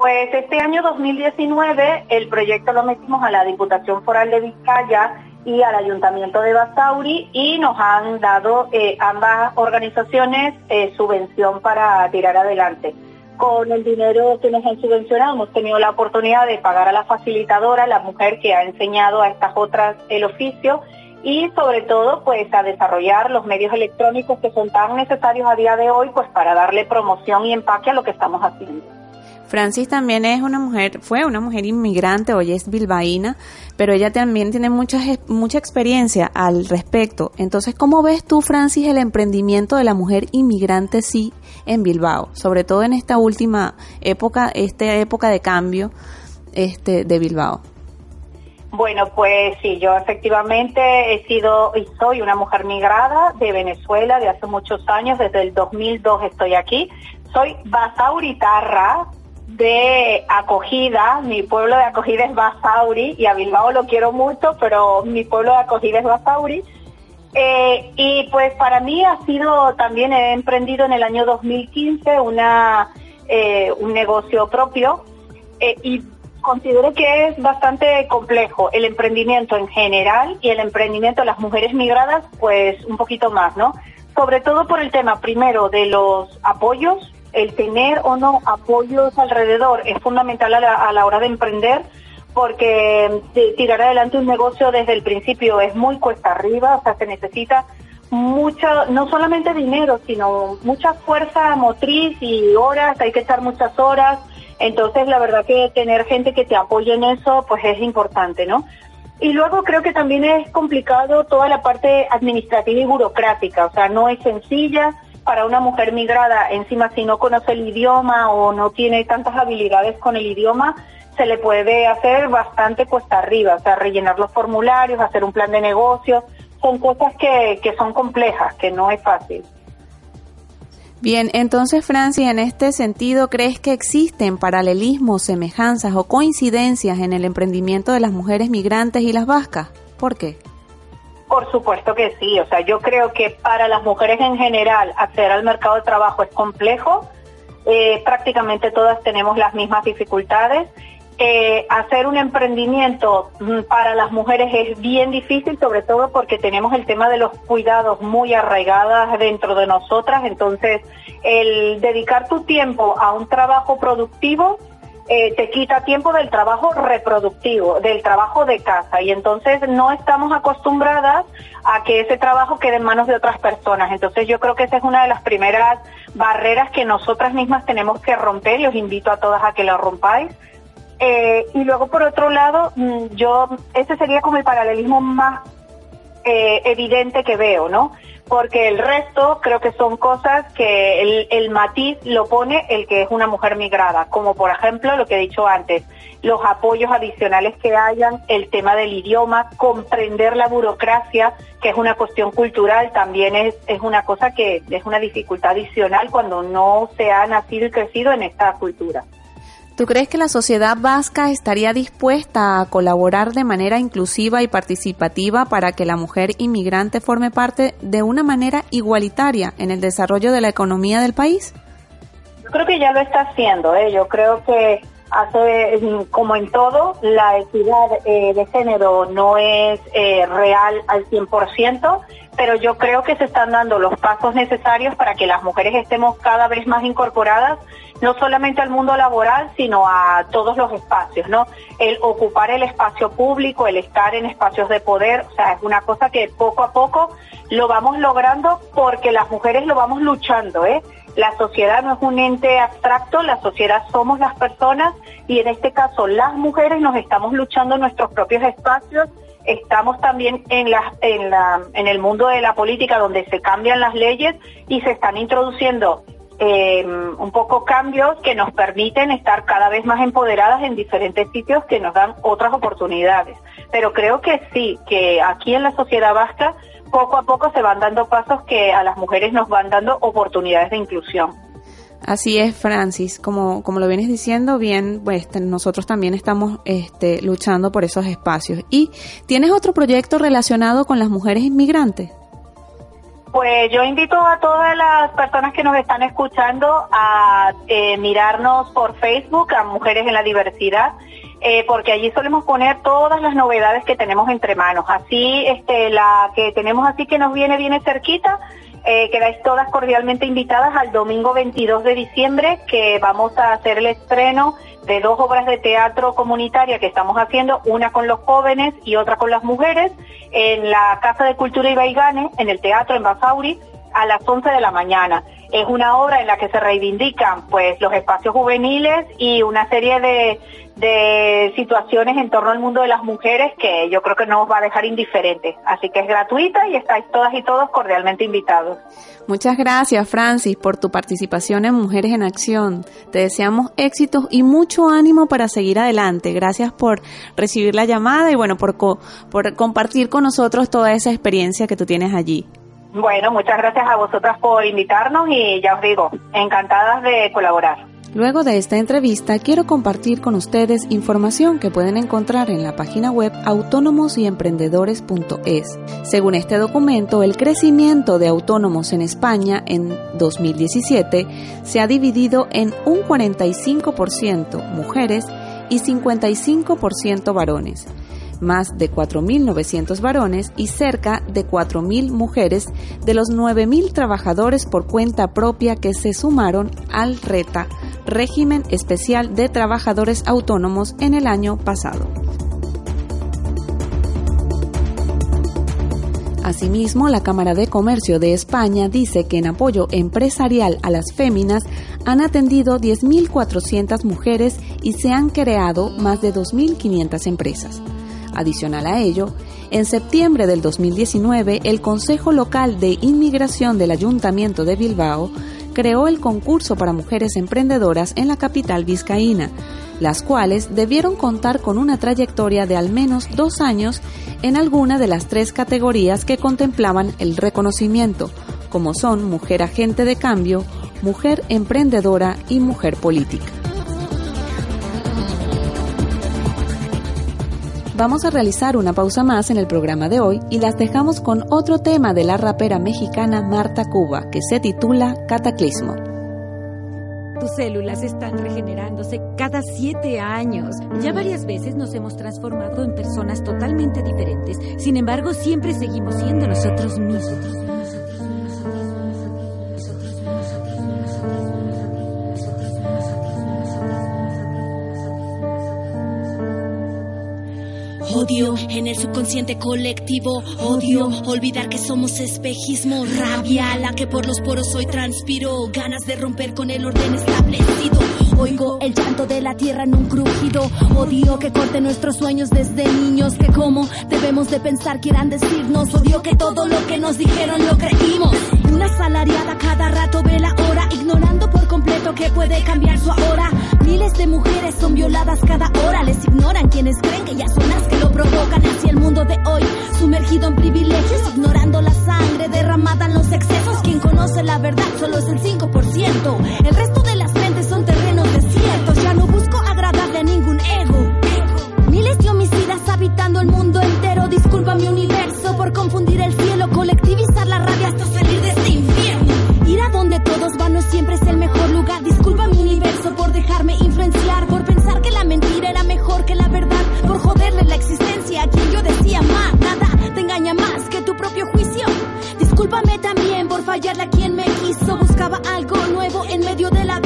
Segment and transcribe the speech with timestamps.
[0.03, 5.61] Pues este año 2019 el proyecto lo metimos a la Diputación Foral de Vizcaya y
[5.61, 12.35] al Ayuntamiento de Basauri y nos han dado eh, ambas organizaciones eh, subvención para tirar
[12.35, 12.93] adelante.
[13.37, 17.05] Con el dinero que nos han subvencionado hemos tenido la oportunidad de pagar a la
[17.05, 20.81] facilitadora, la mujer que ha enseñado a estas otras el oficio
[21.23, 25.77] y sobre todo pues a desarrollar los medios electrónicos que son tan necesarios a día
[25.77, 29.02] de hoy pues para darle promoción y empaque a lo que estamos haciendo.
[29.53, 33.37] Francis también es una mujer, fue una mujer inmigrante, hoy es bilbaína,
[33.77, 37.31] pero ella también tiene mucha, mucha experiencia al respecto.
[37.37, 41.33] Entonces, ¿cómo ves tú, Francis, el emprendimiento de la mujer inmigrante sí
[41.67, 42.29] en Bilbao?
[42.33, 45.91] Sobre todo en esta última época, esta época de cambio
[46.55, 47.61] este, de Bilbao.
[48.71, 50.81] Bueno, pues sí, yo efectivamente
[51.13, 55.53] he sido y soy una mujer migrada de Venezuela de hace muchos años, desde el
[55.53, 56.89] 2002 estoy aquí.
[57.31, 59.09] Soy basauritarra,
[59.57, 65.03] de acogida, mi pueblo de acogida es Basauri y a Bilbao lo quiero mucho, pero
[65.03, 66.63] mi pueblo de acogida es Basauri.
[67.35, 72.89] Eh, y pues para mí ha sido, también he emprendido en el año 2015 una,
[73.27, 75.03] eh, un negocio propio
[75.59, 76.03] eh, y
[76.41, 81.73] considero que es bastante complejo el emprendimiento en general y el emprendimiento de las mujeres
[81.73, 83.73] migradas pues un poquito más, ¿no?
[84.15, 89.81] Sobre todo por el tema primero de los apoyos el tener o no apoyos alrededor
[89.85, 91.81] es fundamental a la, hora de emprender
[92.33, 93.21] porque
[93.57, 97.65] tirar adelante un negocio desde el principio es muy cuesta arriba, o sea, se necesita
[98.09, 104.19] mucho, no solamente dinero, sino mucha fuerza motriz y horas, hay que echar muchas horas,
[104.59, 108.65] entonces la verdad que tener gente que te apoye en eso, pues es importante, ¿no?
[109.19, 113.89] Y luego creo que también es complicado toda la parte administrativa y burocrática, o sea,
[113.89, 118.71] no es sencilla, para una mujer migrada, encima si no conoce el idioma o no
[118.71, 120.75] tiene tantas habilidades con el idioma,
[121.17, 125.51] se le puede hacer bastante cuesta arriba, o sea, rellenar los formularios, hacer un plan
[125.51, 126.23] de negocio,
[126.61, 129.43] son cosas que, que son complejas, que no es fácil.
[131.01, 137.25] Bien, entonces Francia, en este sentido, ¿crees que existen paralelismos, semejanzas o coincidencias en el
[137.25, 139.67] emprendimiento de las mujeres migrantes y las vascas?
[139.97, 140.37] ¿Por qué?
[141.33, 145.31] Por supuesto que sí, o sea, yo creo que para las mujeres en general acceder
[145.31, 147.09] al mercado de trabajo es complejo,
[147.65, 150.67] eh, prácticamente todas tenemos las mismas dificultades
[151.17, 156.73] eh, hacer un emprendimiento mm, para las mujeres es bien difícil, sobre todo porque tenemos
[156.73, 160.23] el tema de los cuidados muy arraigadas dentro de nosotras.
[160.25, 160.81] Entonces,
[161.23, 164.57] el dedicar tu tiempo a un trabajo productivo
[165.09, 169.01] eh, te quita tiempo del trabajo reproductivo, del trabajo de casa.
[169.01, 171.25] Y entonces no estamos acostumbradas
[171.63, 173.91] a que ese trabajo quede en manos de otras personas.
[173.91, 175.79] Entonces yo creo que esa es una de las primeras
[176.13, 179.77] barreras que nosotras mismas tenemos que romper y os invito a todas a que lo
[179.77, 180.31] rompáis
[181.05, 185.41] eh, y luego, por otro lado, mm, yo, ese sería como el paralelismo más
[186.23, 187.91] eh, evidente que veo, ¿no?
[188.27, 193.07] Porque el resto creo que son cosas que el, matiz lo pone el que es
[193.11, 195.83] una mujer migrada, como por ejemplo lo que he dicho antes,
[196.21, 201.95] los apoyos adicionales que hayan, el tema del idioma, comprender la burocracia, que es una
[201.95, 207.11] cuestión cultural, también es, es una cosa que es una dificultad adicional cuando no se
[207.11, 209.03] ha nacido y crecido en esta cultura.
[209.75, 215.45] ¿Tú crees que la sociedad vasca estaría dispuesta a colaborar de manera inclusiva y participativa
[215.45, 220.41] para que la mujer inmigrante forme parte de una manera igualitaria en el desarrollo de
[220.41, 221.55] la economía del país?
[222.43, 223.73] Yo creo que ya lo está haciendo.
[223.75, 223.91] ¿eh?
[223.91, 230.23] Yo creo que hace, como en todo, la equidad eh, de género no es eh,
[230.27, 231.99] real al 100%,
[232.37, 236.15] pero yo creo que se están dando los pasos necesarios para que las mujeres estemos
[236.19, 237.57] cada vez más incorporadas
[238.03, 241.47] no solamente al mundo laboral, sino a todos los espacios, ¿no?
[241.79, 245.79] El ocupar el espacio público, el estar en espacios de poder, o sea, es una
[245.79, 247.15] cosa que poco a poco
[247.49, 250.83] lo vamos logrando porque las mujeres lo vamos luchando, ¿eh?
[251.15, 254.93] La sociedad no es un ente abstracto, la sociedad somos las personas
[255.29, 259.07] y en este caso las mujeres nos estamos luchando en nuestros propios espacios
[259.45, 263.81] estamos también en la, en la en el mundo de la política donde se cambian
[263.81, 264.35] las leyes
[264.69, 266.05] y se están introduciendo
[266.45, 271.63] eh, un poco cambios que nos permiten estar cada vez más empoderadas en diferentes sitios
[271.65, 273.37] que nos dan otras oportunidades.
[273.71, 276.53] Pero creo que sí, que aquí en la sociedad vasca
[276.91, 280.71] poco a poco se van dando pasos que a las mujeres nos van dando oportunidades
[280.71, 281.31] de inclusión.
[282.05, 283.19] Así es, Francis.
[283.19, 288.65] Como, como lo vienes diciendo, bien, pues nosotros también estamos este, luchando por esos espacios.
[288.69, 288.91] ¿Y
[289.27, 292.11] tienes otro proyecto relacionado con las mujeres inmigrantes?
[293.33, 298.95] Pues yo invito a todas las personas que nos están escuchando a eh, mirarnos por
[298.99, 300.93] Facebook, a Mujeres en la Diversidad,
[301.45, 304.85] eh, porque allí solemos poner todas las novedades que tenemos entre manos.
[304.87, 308.39] Así, este, la que tenemos así que nos viene, viene cerquita,
[308.85, 313.87] eh, quedáis todas cordialmente invitadas al domingo 22 de diciembre, que vamos a hacer el
[313.87, 318.95] estreno de dos obras de teatro comunitaria que estamos haciendo, una con los jóvenes y
[318.95, 319.91] otra con las mujeres,
[320.31, 323.59] en la Casa de Cultura Ibaigane, en el teatro en Basauri,
[323.93, 325.23] a las 11 de la mañana.
[325.51, 329.99] Es una obra en la que se reivindican pues los espacios juveniles y una serie
[329.99, 330.39] de,
[330.75, 334.51] de situaciones en torno al mundo de las mujeres que yo creo que no os
[334.51, 335.55] va a dejar indiferentes.
[335.65, 338.77] Así que es gratuita y estáis todas y todos cordialmente invitados.
[339.27, 342.83] Muchas gracias, Francis, por tu participación en Mujeres en Acción.
[343.11, 346.33] Te deseamos éxitos y mucho ánimo para seguir adelante.
[346.33, 347.01] Gracias por
[347.37, 351.85] recibir la llamada y bueno, por, por compartir con nosotros toda esa experiencia que tú
[351.85, 352.47] tienes allí.
[352.93, 357.92] Bueno, muchas gracias a vosotras por invitarnos y ya os digo, encantadas de colaborar.
[358.15, 363.09] Luego de esta entrevista quiero compartir con ustedes información que pueden encontrar en la página
[363.09, 365.79] web autónomosyemprendedores.es.
[366.03, 371.25] Según este documento, el crecimiento de autónomos en España en 2017
[371.63, 375.25] se ha dividido en un 45% mujeres
[375.71, 377.87] y 55% varones
[378.43, 382.67] más de 4.900 varones y cerca de 4.000 mujeres
[383.05, 387.67] de los 9.000 trabajadores por cuenta propia que se sumaron al RETA,
[388.05, 392.07] régimen especial de trabajadores autónomos en el año pasado.
[396.43, 401.63] Asimismo, la Cámara de Comercio de España dice que en apoyo empresarial a las féminas
[402.05, 407.81] han atendido 10.400 mujeres y se han creado más de 2.500 empresas.
[408.35, 409.33] Adicional a ello,
[409.71, 415.31] en septiembre del 2019, el Consejo Local de Inmigración del Ayuntamiento de Bilbao
[415.73, 419.49] creó el concurso para mujeres emprendedoras en la capital vizcaína.
[419.99, 424.01] las cuales debieron contar con una trayectoria de al menos dos años
[424.41, 428.29] en alguna de las tres categorías que contemplaban el reconocimiento,
[428.69, 430.65] como son mujer agente de cambio,
[431.03, 433.62] mujer emprendedora y mujer política.
[437.95, 441.43] Vamos a realizar una pausa más en el programa de hoy y las dejamos con
[441.51, 445.93] otro tema de la rapera mexicana Marta Cuba que se titula Cataclismo.
[447.39, 450.75] Tus células están regenerándose cada siete años.
[451.03, 454.57] Ya varias veces nos hemos transformado en personas totalmente diferentes.
[454.79, 457.82] Sin embargo, siempre seguimos siendo nosotros mismos.
[468.13, 474.39] Odio en el subconsciente colectivo, odio olvidar que somos espejismo, rabia la que por los
[474.41, 478.32] poros hoy transpiro, ganas de romper con el orden establecido.
[478.37, 482.85] Oigo el llanto de la tierra en un crujido, odio que corte nuestros sueños desde
[482.91, 487.65] niños, que como debemos de pensar quieran decirnos, odio que todo lo que nos dijeron
[487.65, 488.35] lo creímos.
[488.71, 493.49] Una salariada cada rato ve la hora, ignorando por completo que puede cambiar su ahora.
[493.85, 497.83] Miles de mujeres son violadas cada hora, les ignoran quienes creen que ya son las
[497.83, 499.63] que lo provocan hacia el mundo de hoy,
[499.99, 503.77] sumergido en privilegios, ignorando la sangre derramada en los excesos.
[503.83, 507.31] Quien conoce la verdad solo es el 5%, el resto de las
[512.93, 514.27] habitando el mundo entero.
[514.27, 519.33] Disculpa mi universo por confundir el cielo, colectivizar la rabia hasta salir de este infierno.
[519.67, 522.03] Ir a donde todos van no siempre es el mejor lugar.
[522.03, 526.47] Disculpa mi universo por dejarme influenciar, por pensar que la mentira era mejor que la
[526.47, 529.59] verdad, por joderle la existencia a quien yo decía más.
[529.59, 531.85] Nada te engaña más que tu propio juicio.
[532.39, 534.97] Discúlpame también por fallarle a quien me quiso.
[534.97, 537.02] Buscaba algo nuevo en medio del abismo.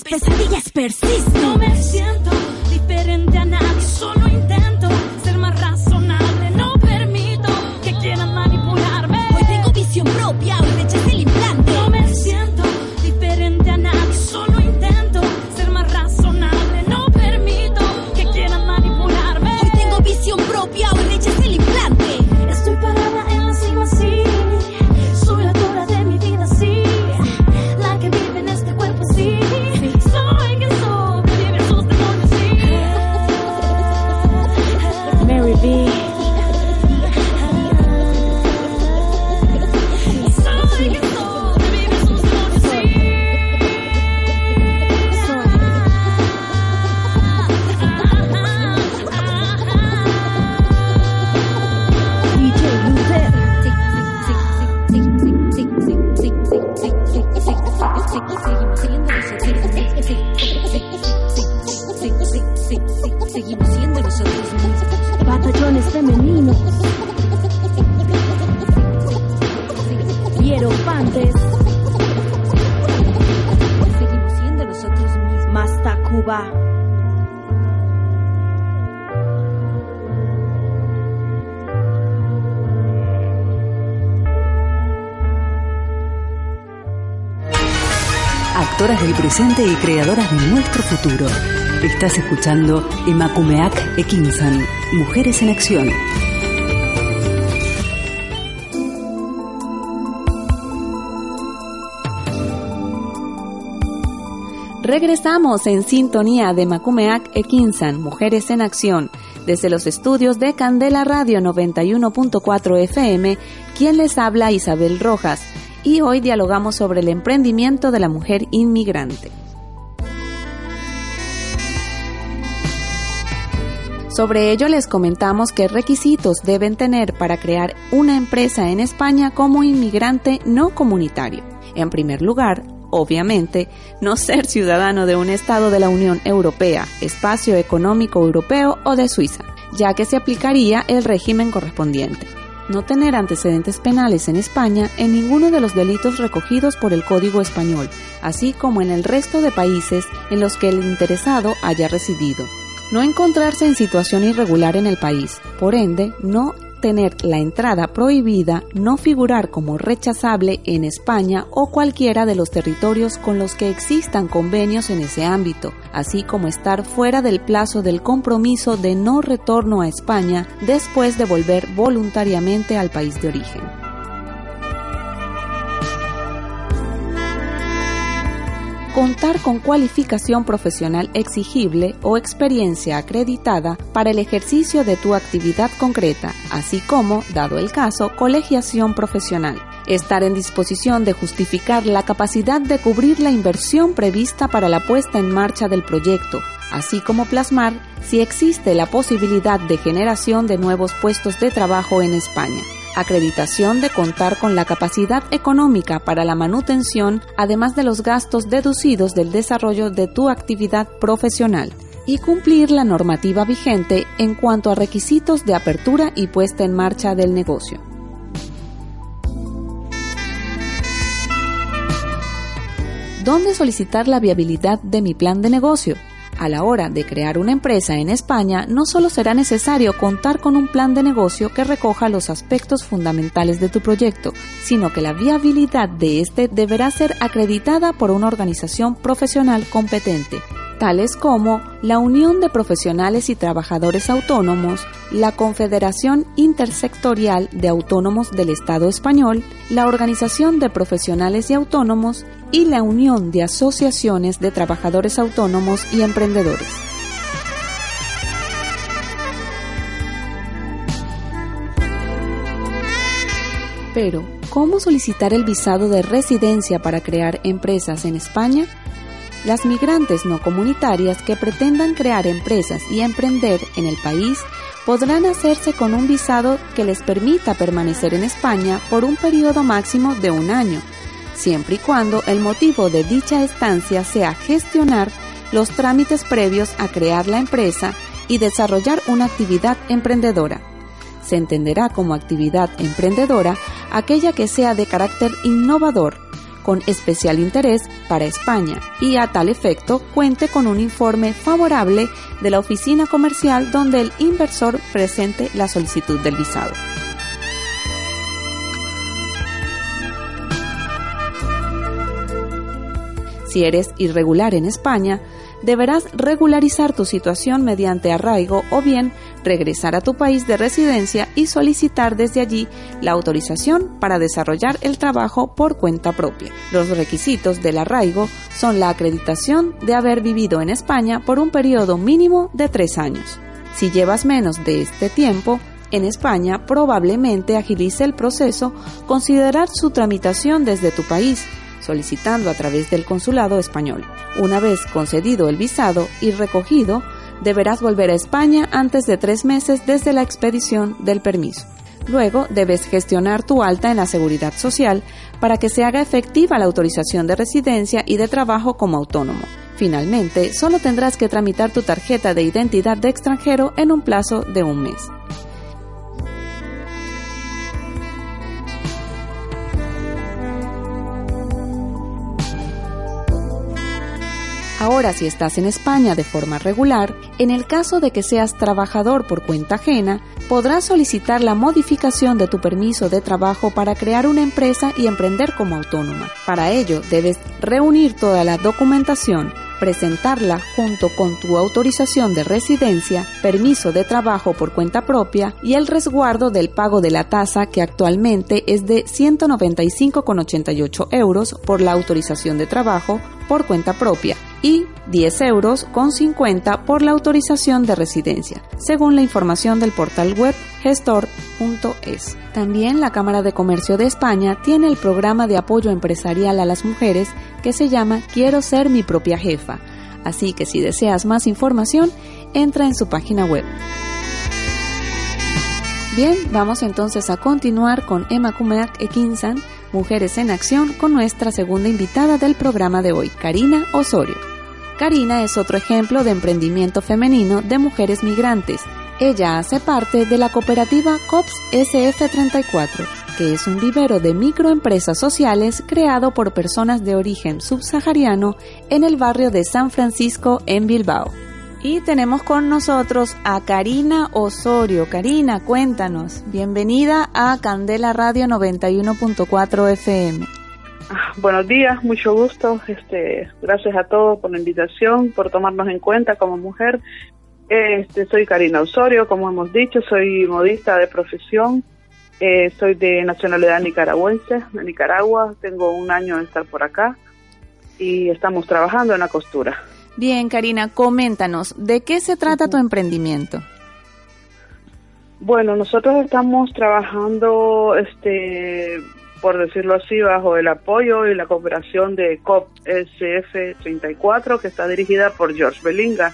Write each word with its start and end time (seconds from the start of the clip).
Pesadillas 0.00 0.70
persisten. 0.70 1.42
No 1.42 1.58
me 1.58 1.82
siento 1.82 2.31
Y 89.42 89.74
creadoras 89.74 90.30
de 90.30 90.46
nuestro 90.52 90.82
futuro. 90.84 91.26
Estás 91.82 92.16
escuchando 92.16 92.88
Emakumeak 93.08 93.98
Ekinsan, 93.98 94.64
Mujeres 94.92 95.42
en 95.42 95.48
Acción. 95.50 95.88
Regresamos 104.82 105.66
en 105.66 105.82
sintonía 105.82 106.52
de 106.54 106.64
Macumeac 106.64 107.28
Ekinsan, 107.34 108.00
Mujeres 108.00 108.48
en 108.50 108.62
Acción, 108.62 109.10
desde 109.44 109.68
los 109.68 109.88
estudios 109.88 110.38
de 110.38 110.54
Candela 110.54 111.02
Radio 111.02 111.40
91.4 111.40 112.78
FM, 112.84 113.36
quien 113.76 113.96
les 113.96 114.18
habla 114.18 114.52
Isabel 114.52 115.00
Rojas, 115.00 115.42
y 115.84 116.00
hoy 116.00 116.20
dialogamos 116.20 116.76
sobre 116.76 117.00
el 117.00 117.08
emprendimiento 117.08 117.90
de 117.90 118.00
la 118.00 118.08
mujer 118.08 118.46
inmigrante. 118.50 119.30
Sobre 124.14 124.52
ello 124.52 124.68
les 124.68 124.86
comentamos 124.86 125.52
qué 125.52 125.68
requisitos 125.68 126.42
deben 126.44 126.76
tener 126.76 127.14
para 127.14 127.38
crear 127.38 127.74
una 127.90 128.18
empresa 128.18 128.68
en 128.68 128.78
España 128.78 129.30
como 129.30 129.64
inmigrante 129.64 130.40
no 130.44 130.70
comunitario. 130.70 131.42
En 131.74 131.88
primer 131.88 132.20
lugar, 132.20 132.62
obviamente, 132.90 133.68
no 134.02 134.16
ser 134.16 134.44
ciudadano 134.44 135.06
de 135.06 135.16
un 135.16 135.30
Estado 135.30 135.70
de 135.70 135.80
la 135.80 135.88
Unión 135.88 136.20
Europea, 136.26 136.86
Espacio 137.00 137.56
Económico 137.56 138.22
Europeo 138.22 138.76
o 138.84 138.96
de 138.96 139.08
Suiza, 139.08 139.44
ya 139.78 139.94
que 139.94 140.04
se 140.04 140.16
aplicaría 140.16 140.84
el 140.88 141.04
régimen 141.04 141.50
correspondiente. 141.50 142.41
No 142.68 142.82
tener 142.82 143.16
antecedentes 143.16 143.80
penales 143.80 144.28
en 144.28 144.36
España 144.36 144.90
en 144.96 145.12
ninguno 145.12 145.50
de 145.50 145.60
los 145.60 145.74
delitos 145.74 146.18
recogidos 146.18 146.76
por 146.76 146.92
el 146.92 147.04
Código 147.04 147.40
Español, 147.40 147.88
así 148.22 148.52
como 148.52 148.80
en 148.80 148.90
el 148.90 149.04
resto 149.04 149.40
de 149.40 149.50
países 149.50 150.04
en 150.30 150.40
los 150.40 150.56
que 150.56 150.68
el 150.68 150.82
interesado 150.84 151.54
haya 151.62 151.88
residido. 151.88 152.46
No 152.92 153.02
encontrarse 153.02 153.66
en 153.66 153.74
situación 153.74 154.22
irregular 154.22 154.76
en 154.76 154.86
el 154.86 154.98
país, 154.98 155.40
por 155.58 155.74
ende, 155.74 156.12
no 156.22 156.54
tener 156.82 157.24
la 157.24 157.38
entrada 157.38 157.86
prohibida, 157.86 158.64
no 158.74 158.98
figurar 158.98 159.48
como 159.48 159.78
rechazable 159.78 160.60
en 160.64 160.84
España 160.84 161.46
o 161.50 161.70
cualquiera 161.70 162.26
de 162.26 162.34
los 162.34 162.50
territorios 162.50 163.16
con 163.16 163.38
los 163.38 163.54
que 163.54 163.70
existan 163.70 164.28
convenios 164.28 164.90
en 164.90 165.00
ese 165.00 165.24
ámbito, 165.24 165.72
así 165.94 166.22
como 166.22 166.48
estar 166.48 166.84
fuera 166.84 167.22
del 167.22 167.40
plazo 167.40 167.80
del 167.80 168.02
compromiso 168.02 168.76
de 168.76 168.94
no 168.94 169.22
retorno 169.22 169.80
a 169.80 169.88
España 169.88 170.46
después 170.66 171.16
de 171.16 171.24
volver 171.24 171.66
voluntariamente 171.74 172.76
al 172.76 172.90
país 172.90 173.22
de 173.22 173.28
origen. 173.28 173.91
Contar 178.92 179.40
con 179.40 179.58
cualificación 179.58 180.44
profesional 180.44 181.10
exigible 181.14 181.96
o 182.02 182.16
experiencia 182.16 182.98
acreditada 182.98 183.76
para 183.92 184.10
el 184.10 184.18
ejercicio 184.18 184.84
de 184.84 184.96
tu 184.96 185.14
actividad 185.14 185.70
concreta, 185.78 186.34
así 186.50 186.80
como, 186.80 187.24
dado 187.32 187.58
el 187.58 187.72
caso, 187.72 188.14
colegiación 188.16 188.94
profesional. 188.94 189.60
Estar 189.86 190.22
en 190.22 190.34
disposición 190.34 191.04
de 191.04 191.12
justificar 191.12 191.86
la 191.86 192.04
capacidad 192.04 192.60
de 192.60 192.78
cubrir 192.78 193.18
la 193.18 193.30
inversión 193.30 193.94
prevista 193.94 194.48
para 194.48 194.68
la 194.68 194.80
puesta 194.86 195.18
en 195.18 195.30
marcha 195.30 195.68
del 195.68 195.82
proyecto, 195.82 196.40
así 196.70 197.00
como 197.00 197.24
plasmar 197.24 197.72
si 198.02 198.20
existe 198.20 198.74
la 198.74 198.86
posibilidad 198.86 199.58
de 199.58 199.78
generación 199.78 200.46
de 200.46 200.58
nuevos 200.58 200.92
puestos 201.00 201.40
de 201.40 201.50
trabajo 201.50 202.02
en 202.02 202.14
España 202.14 202.62
acreditación 202.94 203.80
de 203.80 203.90
contar 203.90 204.38
con 204.38 204.54
la 204.54 204.64
capacidad 204.64 205.22
económica 205.30 205.98
para 206.00 206.24
la 206.24 206.34
manutención, 206.34 207.22
además 207.36 207.74
de 207.76 207.84
los 207.84 208.02
gastos 208.02 208.48
deducidos 208.48 209.14
del 209.14 209.32
desarrollo 209.32 209.90
de 209.90 210.08
tu 210.08 210.28
actividad 210.28 210.88
profesional, 210.98 211.72
y 212.06 212.18
cumplir 212.18 212.70
la 212.70 212.84
normativa 212.84 213.44
vigente 213.44 214.06
en 214.18 214.34
cuanto 214.34 214.70
a 214.70 214.74
requisitos 214.74 215.44
de 215.44 215.54
apertura 215.54 216.12
y 216.14 216.26
puesta 216.26 216.64
en 216.64 216.74
marcha 216.74 217.14
del 217.14 217.34
negocio. 217.34 217.80
¿Dónde 223.24 223.54
solicitar 223.54 224.08
la 224.08 224.18
viabilidad 224.18 224.80
de 224.82 225.00
mi 225.00 225.14
plan 225.14 225.42
de 225.42 225.50
negocio? 225.50 225.96
A 226.38 226.48
la 226.48 226.64
hora 226.64 226.88
de 226.88 227.04
crear 227.04 227.38
una 227.38 227.52
empresa 227.52 227.96
en 227.96 228.08
España, 228.08 228.66
no 228.68 228.84
solo 228.84 229.10
será 229.10 229.34
necesario 229.34 229.96
contar 229.96 230.40
con 230.40 230.56
un 230.56 230.66
plan 230.66 230.94
de 230.94 231.02
negocio 231.02 231.52
que 231.52 231.64
recoja 231.64 232.08
los 232.08 232.30
aspectos 232.30 232.84
fundamentales 232.84 233.60
de 233.60 233.68
tu 233.68 233.80
proyecto, 233.80 234.32
sino 234.64 234.92
que 234.92 235.02
la 235.02 235.12
viabilidad 235.12 235.88
de 235.88 236.20
este 236.20 236.48
deberá 236.48 236.90
ser 236.90 237.16
acreditada 237.20 237.92
por 237.92 238.10
una 238.10 238.26
organización 238.26 238.94
profesional 238.96 239.64
competente, 239.70 240.40
tales 240.80 241.16
como 241.16 241.60
la 241.80 241.98
Unión 241.98 242.40
de 242.40 242.48
Profesionales 242.48 243.30
y 243.30 243.36
Trabajadores 243.36 244.10
Autónomos, 244.10 244.84
la 245.12 245.30
Confederación 245.30 246.26
Intersectorial 246.34 247.48
de 247.52 247.68
Autónomos 247.68 248.32
del 248.32 248.48
Estado 248.48 248.88
Español, 248.88 249.44
la 249.70 249.86
Organización 249.86 250.58
de 250.58 250.70
Profesionales 250.70 251.50
y 251.50 251.54
Autónomos 251.54 252.24
y 252.52 252.66
la 252.66 252.82
Unión 252.82 253.30
de 253.30 253.42
Asociaciones 253.42 254.38
de 254.38 254.50
Trabajadores 254.50 255.18
Autónomos 255.18 255.86
y 255.92 256.02
Emprendedores. 256.02 256.68
Pero, 263.94 264.24
¿cómo 264.50 264.80
solicitar 264.80 265.34
el 265.34 265.44
visado 265.44 265.88
de 265.88 266.02
residencia 266.02 266.80
para 266.80 267.00
crear 267.00 267.40
empresas 267.44 268.04
en 268.04 268.16
España? 268.16 268.66
Las 269.44 269.64
migrantes 269.64 270.24
no 270.24 270.40
comunitarias 270.40 271.22
que 271.22 271.36
pretendan 271.36 271.94
crear 271.94 272.26
empresas 272.26 272.80
y 272.90 273.00
emprender 273.00 273.60
en 273.76 273.86
el 273.86 273.96
país 274.02 274.38
podrán 274.86 275.26
hacerse 275.26 275.72
con 275.72 275.94
un 275.94 276.06
visado 276.06 276.58
que 276.74 276.84
les 276.84 277.02
permita 277.02 277.54
permanecer 277.54 278.14
en 278.14 278.24
España 278.24 278.80
por 278.88 279.04
un 279.04 279.16
periodo 279.16 279.62
máximo 279.62 280.14
de 280.14 280.30
un 280.30 280.50
año, 280.50 280.80
siempre 281.42 281.74
y 281.74 281.78
cuando 281.78 282.22
el 282.26 282.40
motivo 282.40 282.88
de 282.88 283.02
dicha 283.02 283.42
estancia 283.42 284.04
sea 284.04 284.34
gestionar 284.34 285.10
los 285.50 285.70
trámites 285.70 286.24
previos 286.24 286.70
a 286.78 286.88
crear 286.88 287.26
la 287.26 287.38
empresa 287.38 287.94
y 288.28 288.38
desarrollar 288.38 289.02
una 289.08 289.24
actividad 289.26 289.76
emprendedora. 289.88 290.62
Se 291.22 291.36
entenderá 291.36 291.88
como 291.88 292.14
actividad 292.14 292.70
emprendedora 292.78 293.56
aquella 293.90 294.32
que 294.32 294.48
sea 294.48 294.74
de 294.74 294.86
carácter 294.86 295.32
innovador, 295.44 296.16
con 296.62 296.80
especial 296.86 297.40
interés 297.40 297.82
para 298.08 298.24
España 298.24 298.80
y 299.00 299.16
a 299.16 299.32
tal 299.32 299.48
efecto 299.48 300.00
cuente 300.14 300.46
con 300.48 300.68
un 300.68 300.78
informe 300.78 301.32
favorable 301.32 302.08
de 302.40 302.50
la 302.50 302.60
oficina 302.60 303.06
comercial 303.06 303.72
donde 303.72 304.00
el 304.00 304.12
inversor 304.20 304.78
presente 304.92 305.50
la 305.54 305.66
solicitud 305.66 306.20
del 306.20 306.36
visado. 306.36 306.91
Si 313.52 313.64
eres 313.64 313.90
irregular 313.98 314.54
en 314.54 314.64
España, 314.64 315.20
deberás 315.60 316.04
regularizar 316.14 316.94
tu 316.94 317.04
situación 317.04 317.64
mediante 317.64 318.10
arraigo 318.10 318.62
o 318.70 318.80
bien 318.80 319.12
regresar 319.44 319.94
a 319.94 320.00
tu 320.00 320.14
país 320.14 320.46
de 320.46 320.56
residencia 320.56 321.28
y 321.34 321.48
solicitar 321.48 322.16
desde 322.16 322.40
allí 322.40 322.66
la 323.02 323.12
autorización 323.12 323.98
para 324.00 324.18
desarrollar 324.18 324.78
el 324.80 324.96
trabajo 324.96 325.54
por 325.54 325.76
cuenta 325.76 326.12
propia. 326.12 326.50
Los 326.72 326.88
requisitos 326.96 327.62
del 327.62 327.76
arraigo 327.76 328.26
son 328.56 328.80
la 328.80 328.88
acreditación 328.88 329.76
de 329.82 329.92
haber 329.92 330.22
vivido 330.22 330.62
en 330.62 330.70
España 330.70 331.20
por 331.22 331.38
un 331.38 331.50
periodo 331.50 331.98
mínimo 331.98 332.48
de 332.54 332.70
tres 332.70 332.96
años. 332.96 333.38
Si 333.74 333.90
llevas 333.90 334.24
menos 334.24 334.64
de 334.64 334.80
este 334.80 335.10
tiempo, 335.10 335.60
en 335.90 336.06
España 336.06 336.64
probablemente 336.64 337.58
agilice 337.58 338.04
el 338.04 338.14
proceso 338.14 338.72
considerar 339.06 339.68
su 339.68 339.90
tramitación 339.90 340.64
desde 340.64 340.90
tu 340.90 341.02
país 341.02 341.44
solicitando 341.82 342.48
a 342.48 342.54
través 342.54 342.90
del 342.90 343.04
consulado 343.04 343.58
español. 343.58 344.04
Una 344.40 344.60
vez 344.60 344.80
concedido 344.92 345.48
el 345.48 345.56
visado 345.56 346.08
y 346.20 346.30
recogido, 346.30 347.02
deberás 347.42 347.80
volver 347.80 348.10
a 348.10 348.14
España 348.14 348.68
antes 348.72 349.04
de 349.04 349.16
tres 349.16 349.44
meses 349.44 349.84
desde 349.86 350.12
la 350.12 350.22
expedición 350.22 350.96
del 351.00 351.20
permiso. 351.20 351.66
Luego 352.08 352.46
debes 352.50 352.86
gestionar 352.86 353.42
tu 353.42 353.62
alta 353.62 353.90
en 353.90 353.98
la 353.98 354.06
seguridad 354.06 354.52
social 354.54 355.02
para 355.40 355.56
que 355.56 355.68
se 355.68 355.84
haga 355.84 356.00
efectiva 356.00 356.58
la 356.58 356.64
autorización 356.64 357.26
de 357.26 357.36
residencia 357.36 358.02
y 358.06 358.16
de 358.16 358.28
trabajo 358.28 358.74
como 358.74 358.96
autónomo. 358.96 359.44
Finalmente, 359.76 360.52
solo 360.52 360.78
tendrás 360.78 361.16
que 361.16 361.28
tramitar 361.28 361.72
tu 361.72 361.82
tarjeta 361.82 362.34
de 362.34 362.42
identidad 362.42 362.96
de 362.96 363.08
extranjero 363.08 363.72
en 363.76 363.90
un 363.90 364.02
plazo 364.02 364.42
de 364.42 364.62
un 364.62 364.82
mes. 364.82 365.08
Ahora, 374.82 375.12
si 375.12 375.26
estás 375.26 375.58
en 375.58 375.66
España 375.66 376.16
de 376.16 376.24
forma 376.24 376.58
regular, 376.58 377.14
en 377.38 377.52
el 377.52 377.68
caso 377.68 378.00
de 378.00 378.10
que 378.10 378.24
seas 378.24 378.58
trabajador 378.58 379.28
por 379.28 379.46
cuenta 379.46 379.76
ajena, 379.76 380.20
podrás 380.48 380.82
solicitar 380.82 381.40
la 381.40 381.54
modificación 381.54 382.36
de 382.36 382.48
tu 382.48 382.60
permiso 382.60 383.08
de 383.08 383.20
trabajo 383.20 383.70
para 383.70 383.94
crear 383.94 384.26
una 384.26 384.42
empresa 384.42 384.92
y 384.96 385.06
emprender 385.06 385.54
como 385.54 385.76
autónoma. 385.76 386.32
Para 386.46 386.72
ello, 386.72 387.00
debes 387.10 387.38
reunir 387.60 388.16
toda 388.16 388.42
la 388.42 388.58
documentación, 388.58 389.54
presentarla 389.78 390.60
junto 390.74 391.10
con 391.16 391.38
tu 391.38 391.56
autorización 391.56 392.34
de 392.34 392.42
residencia, 392.42 393.24
permiso 393.40 393.92
de 393.92 394.02
trabajo 394.02 394.52
por 394.52 394.72
cuenta 394.72 395.06
propia 395.06 395.54
y 395.62 395.74
el 395.74 395.86
resguardo 395.86 396.50
del 396.50 396.70
pago 396.70 397.00
de 397.00 397.12
la 397.12 397.28
tasa 397.28 397.66
que 397.66 397.82
actualmente 397.82 398.64
es 398.66 398.84
de 398.84 399.04
195,88 399.04 401.06
euros 401.12 401.54
por 401.64 401.80
la 401.80 401.92
autorización 401.92 402.58
de 402.58 402.66
trabajo 402.66 403.20
por 403.46 403.64
cuenta 403.64 403.92
propia 403.92 404.36
y 404.62 404.86
10 405.08 405.40
euros 405.42 405.84
con 405.92 406.12
50 406.12 406.84
por 406.84 407.02
la 407.02 407.10
autorización 407.10 407.84
de 407.84 407.96
residencia, 407.96 408.62
según 408.78 409.16
la 409.16 409.22
información 409.22 409.80
del 409.80 409.90
portal 409.90 410.34
web 410.38 410.54
gestor.es. 410.82 412.36
También 412.54 413.00
la 413.00 413.10
Cámara 413.10 413.42
de 413.42 413.52
Comercio 413.52 413.96
de 413.96 414.06
España 414.06 414.58
tiene 414.62 414.86
el 414.86 414.96
programa 414.96 415.46
de 415.46 415.56
apoyo 415.56 415.90
empresarial 415.90 416.60
a 416.60 416.64
las 416.64 416.84
mujeres 416.84 417.28
que 417.62 417.72
se 417.72 417.88
llama 417.88 418.22
Quiero 418.32 418.62
ser 418.62 418.88
mi 418.88 419.02
propia 419.02 419.36
jefa, 419.36 419.80
así 420.24 420.52
que 420.52 420.64
si 420.64 420.80
deseas 420.80 421.26
más 421.26 421.46
información, 421.46 422.10
entra 422.54 422.86
en 422.86 422.94
su 422.94 423.08
página 423.08 423.44
web. 423.44 423.64
Bien, 426.14 426.36
vamos 426.52 426.82
entonces 426.82 427.30
a 427.30 427.38
continuar 427.38 428.04
con 428.04 428.26
Emma 428.28 428.52
Kumeak 428.52 429.00
Ekinsan, 429.00 429.62
Mujeres 429.92 430.36
en 430.36 430.50
Acción, 430.50 430.92
con 430.92 431.14
nuestra 431.14 431.52
segunda 431.52 431.88
invitada 431.88 432.36
del 432.36 432.54
programa 432.54 433.00
de 433.00 433.12
hoy, 433.12 433.30
Karina 433.30 433.86
Osorio. 433.92 434.51
Karina 435.02 435.42
es 435.42 435.56
otro 435.56 435.76
ejemplo 435.76 436.22
de 436.22 436.30
emprendimiento 436.30 437.02
femenino 437.02 437.60
de 437.60 437.76
mujeres 437.78 438.22
migrantes. 438.22 438.82
Ella 439.18 439.58
hace 439.58 439.80
parte 439.80 440.26
de 440.26 440.38
la 440.38 440.48
cooperativa 440.48 441.18
COPS 441.28 441.54
SF34, 441.72 443.08
que 443.36 443.52
es 443.54 443.66
un 443.66 443.80
vivero 443.80 444.20
de 444.20 444.32
microempresas 444.32 445.18
sociales 445.18 445.82
creado 445.84 446.32
por 446.32 446.54
personas 446.54 447.02
de 447.02 447.16
origen 447.16 447.60
subsahariano 447.60 448.54
en 448.90 449.02
el 449.02 449.16
barrio 449.16 449.50
de 449.50 449.64
San 449.64 449.90
Francisco 449.90 450.62
en 450.66 450.86
Bilbao. 450.86 451.32
Y 451.82 452.00
tenemos 452.02 452.44
con 452.44 452.68
nosotros 452.68 453.34
a 453.42 453.60
Karina 453.60 454.30
Osorio. 454.32 455.08
Karina, 455.10 455.58
cuéntanos. 455.64 456.44
Bienvenida 456.46 457.28
a 457.34 457.58
Candela 457.60 458.12
Radio 458.12 458.46
91.4 458.46 459.90
FM. 459.94 460.61
Ah, 461.10 461.32
Buenos 461.36 461.66
días, 461.66 462.02
mucho 462.02 462.34
gusto. 462.34 462.80
Este, 462.86 463.50
gracias 463.60 463.96
a 463.96 464.04
todos 464.04 464.38
por 464.38 464.50
la 464.50 464.58
invitación, 464.58 465.32
por 465.32 465.50
tomarnos 465.50 465.88
en 465.88 465.98
cuenta 465.98 466.36
como 466.36 466.56
mujer. 466.56 467.00
Este, 467.68 468.26
soy 468.26 468.44
Karina 468.44 468.80
Osorio, 468.80 469.26
como 469.26 469.48
hemos 469.48 469.72
dicho, 469.72 470.00
soy 470.08 470.46
modista 470.46 470.98
de 470.98 471.06
profesión. 471.06 471.82
Eh, 472.40 472.70
soy 472.78 472.94
de 472.94 473.22
nacionalidad 473.22 473.80
nicaragüense, 473.80 474.62
de 474.72 474.84
Nicaragua. 474.84 475.54
Tengo 475.60 475.92
un 475.92 476.10
año 476.10 476.38
de 476.38 476.44
estar 476.44 476.64
por 476.64 476.82
acá 476.82 477.16
y 477.98 478.30
estamos 478.30 478.66
trabajando 478.66 479.14
en 479.14 479.20
la 479.20 479.28
costura. 479.28 479.80
Bien, 480.16 480.48
Karina, 480.48 480.88
coméntanos, 480.88 481.74
¿de 481.78 482.02
qué 482.02 482.20
se 482.20 482.36
trata 482.36 482.68
tu 482.68 482.76
emprendimiento? 482.76 483.62
Bueno, 485.40 485.74
nosotros 485.74 486.24
estamos 486.24 486.72
trabajando, 486.72 487.96
este, 487.96 488.98
por 489.42 489.58
decirlo 489.58 489.94
así, 489.94 490.20
bajo 490.20 490.56
el 490.56 490.68
apoyo 490.68 491.26
y 491.26 491.34
la 491.34 491.46
cooperación 491.46 492.14
de 492.14 492.38
COP 492.42 492.68
SF34, 492.84 494.60
que 494.60 494.68
está 494.68 494.86
dirigida 494.86 495.30
por 495.30 495.52
George 495.52 495.80
Belinga, 495.82 496.32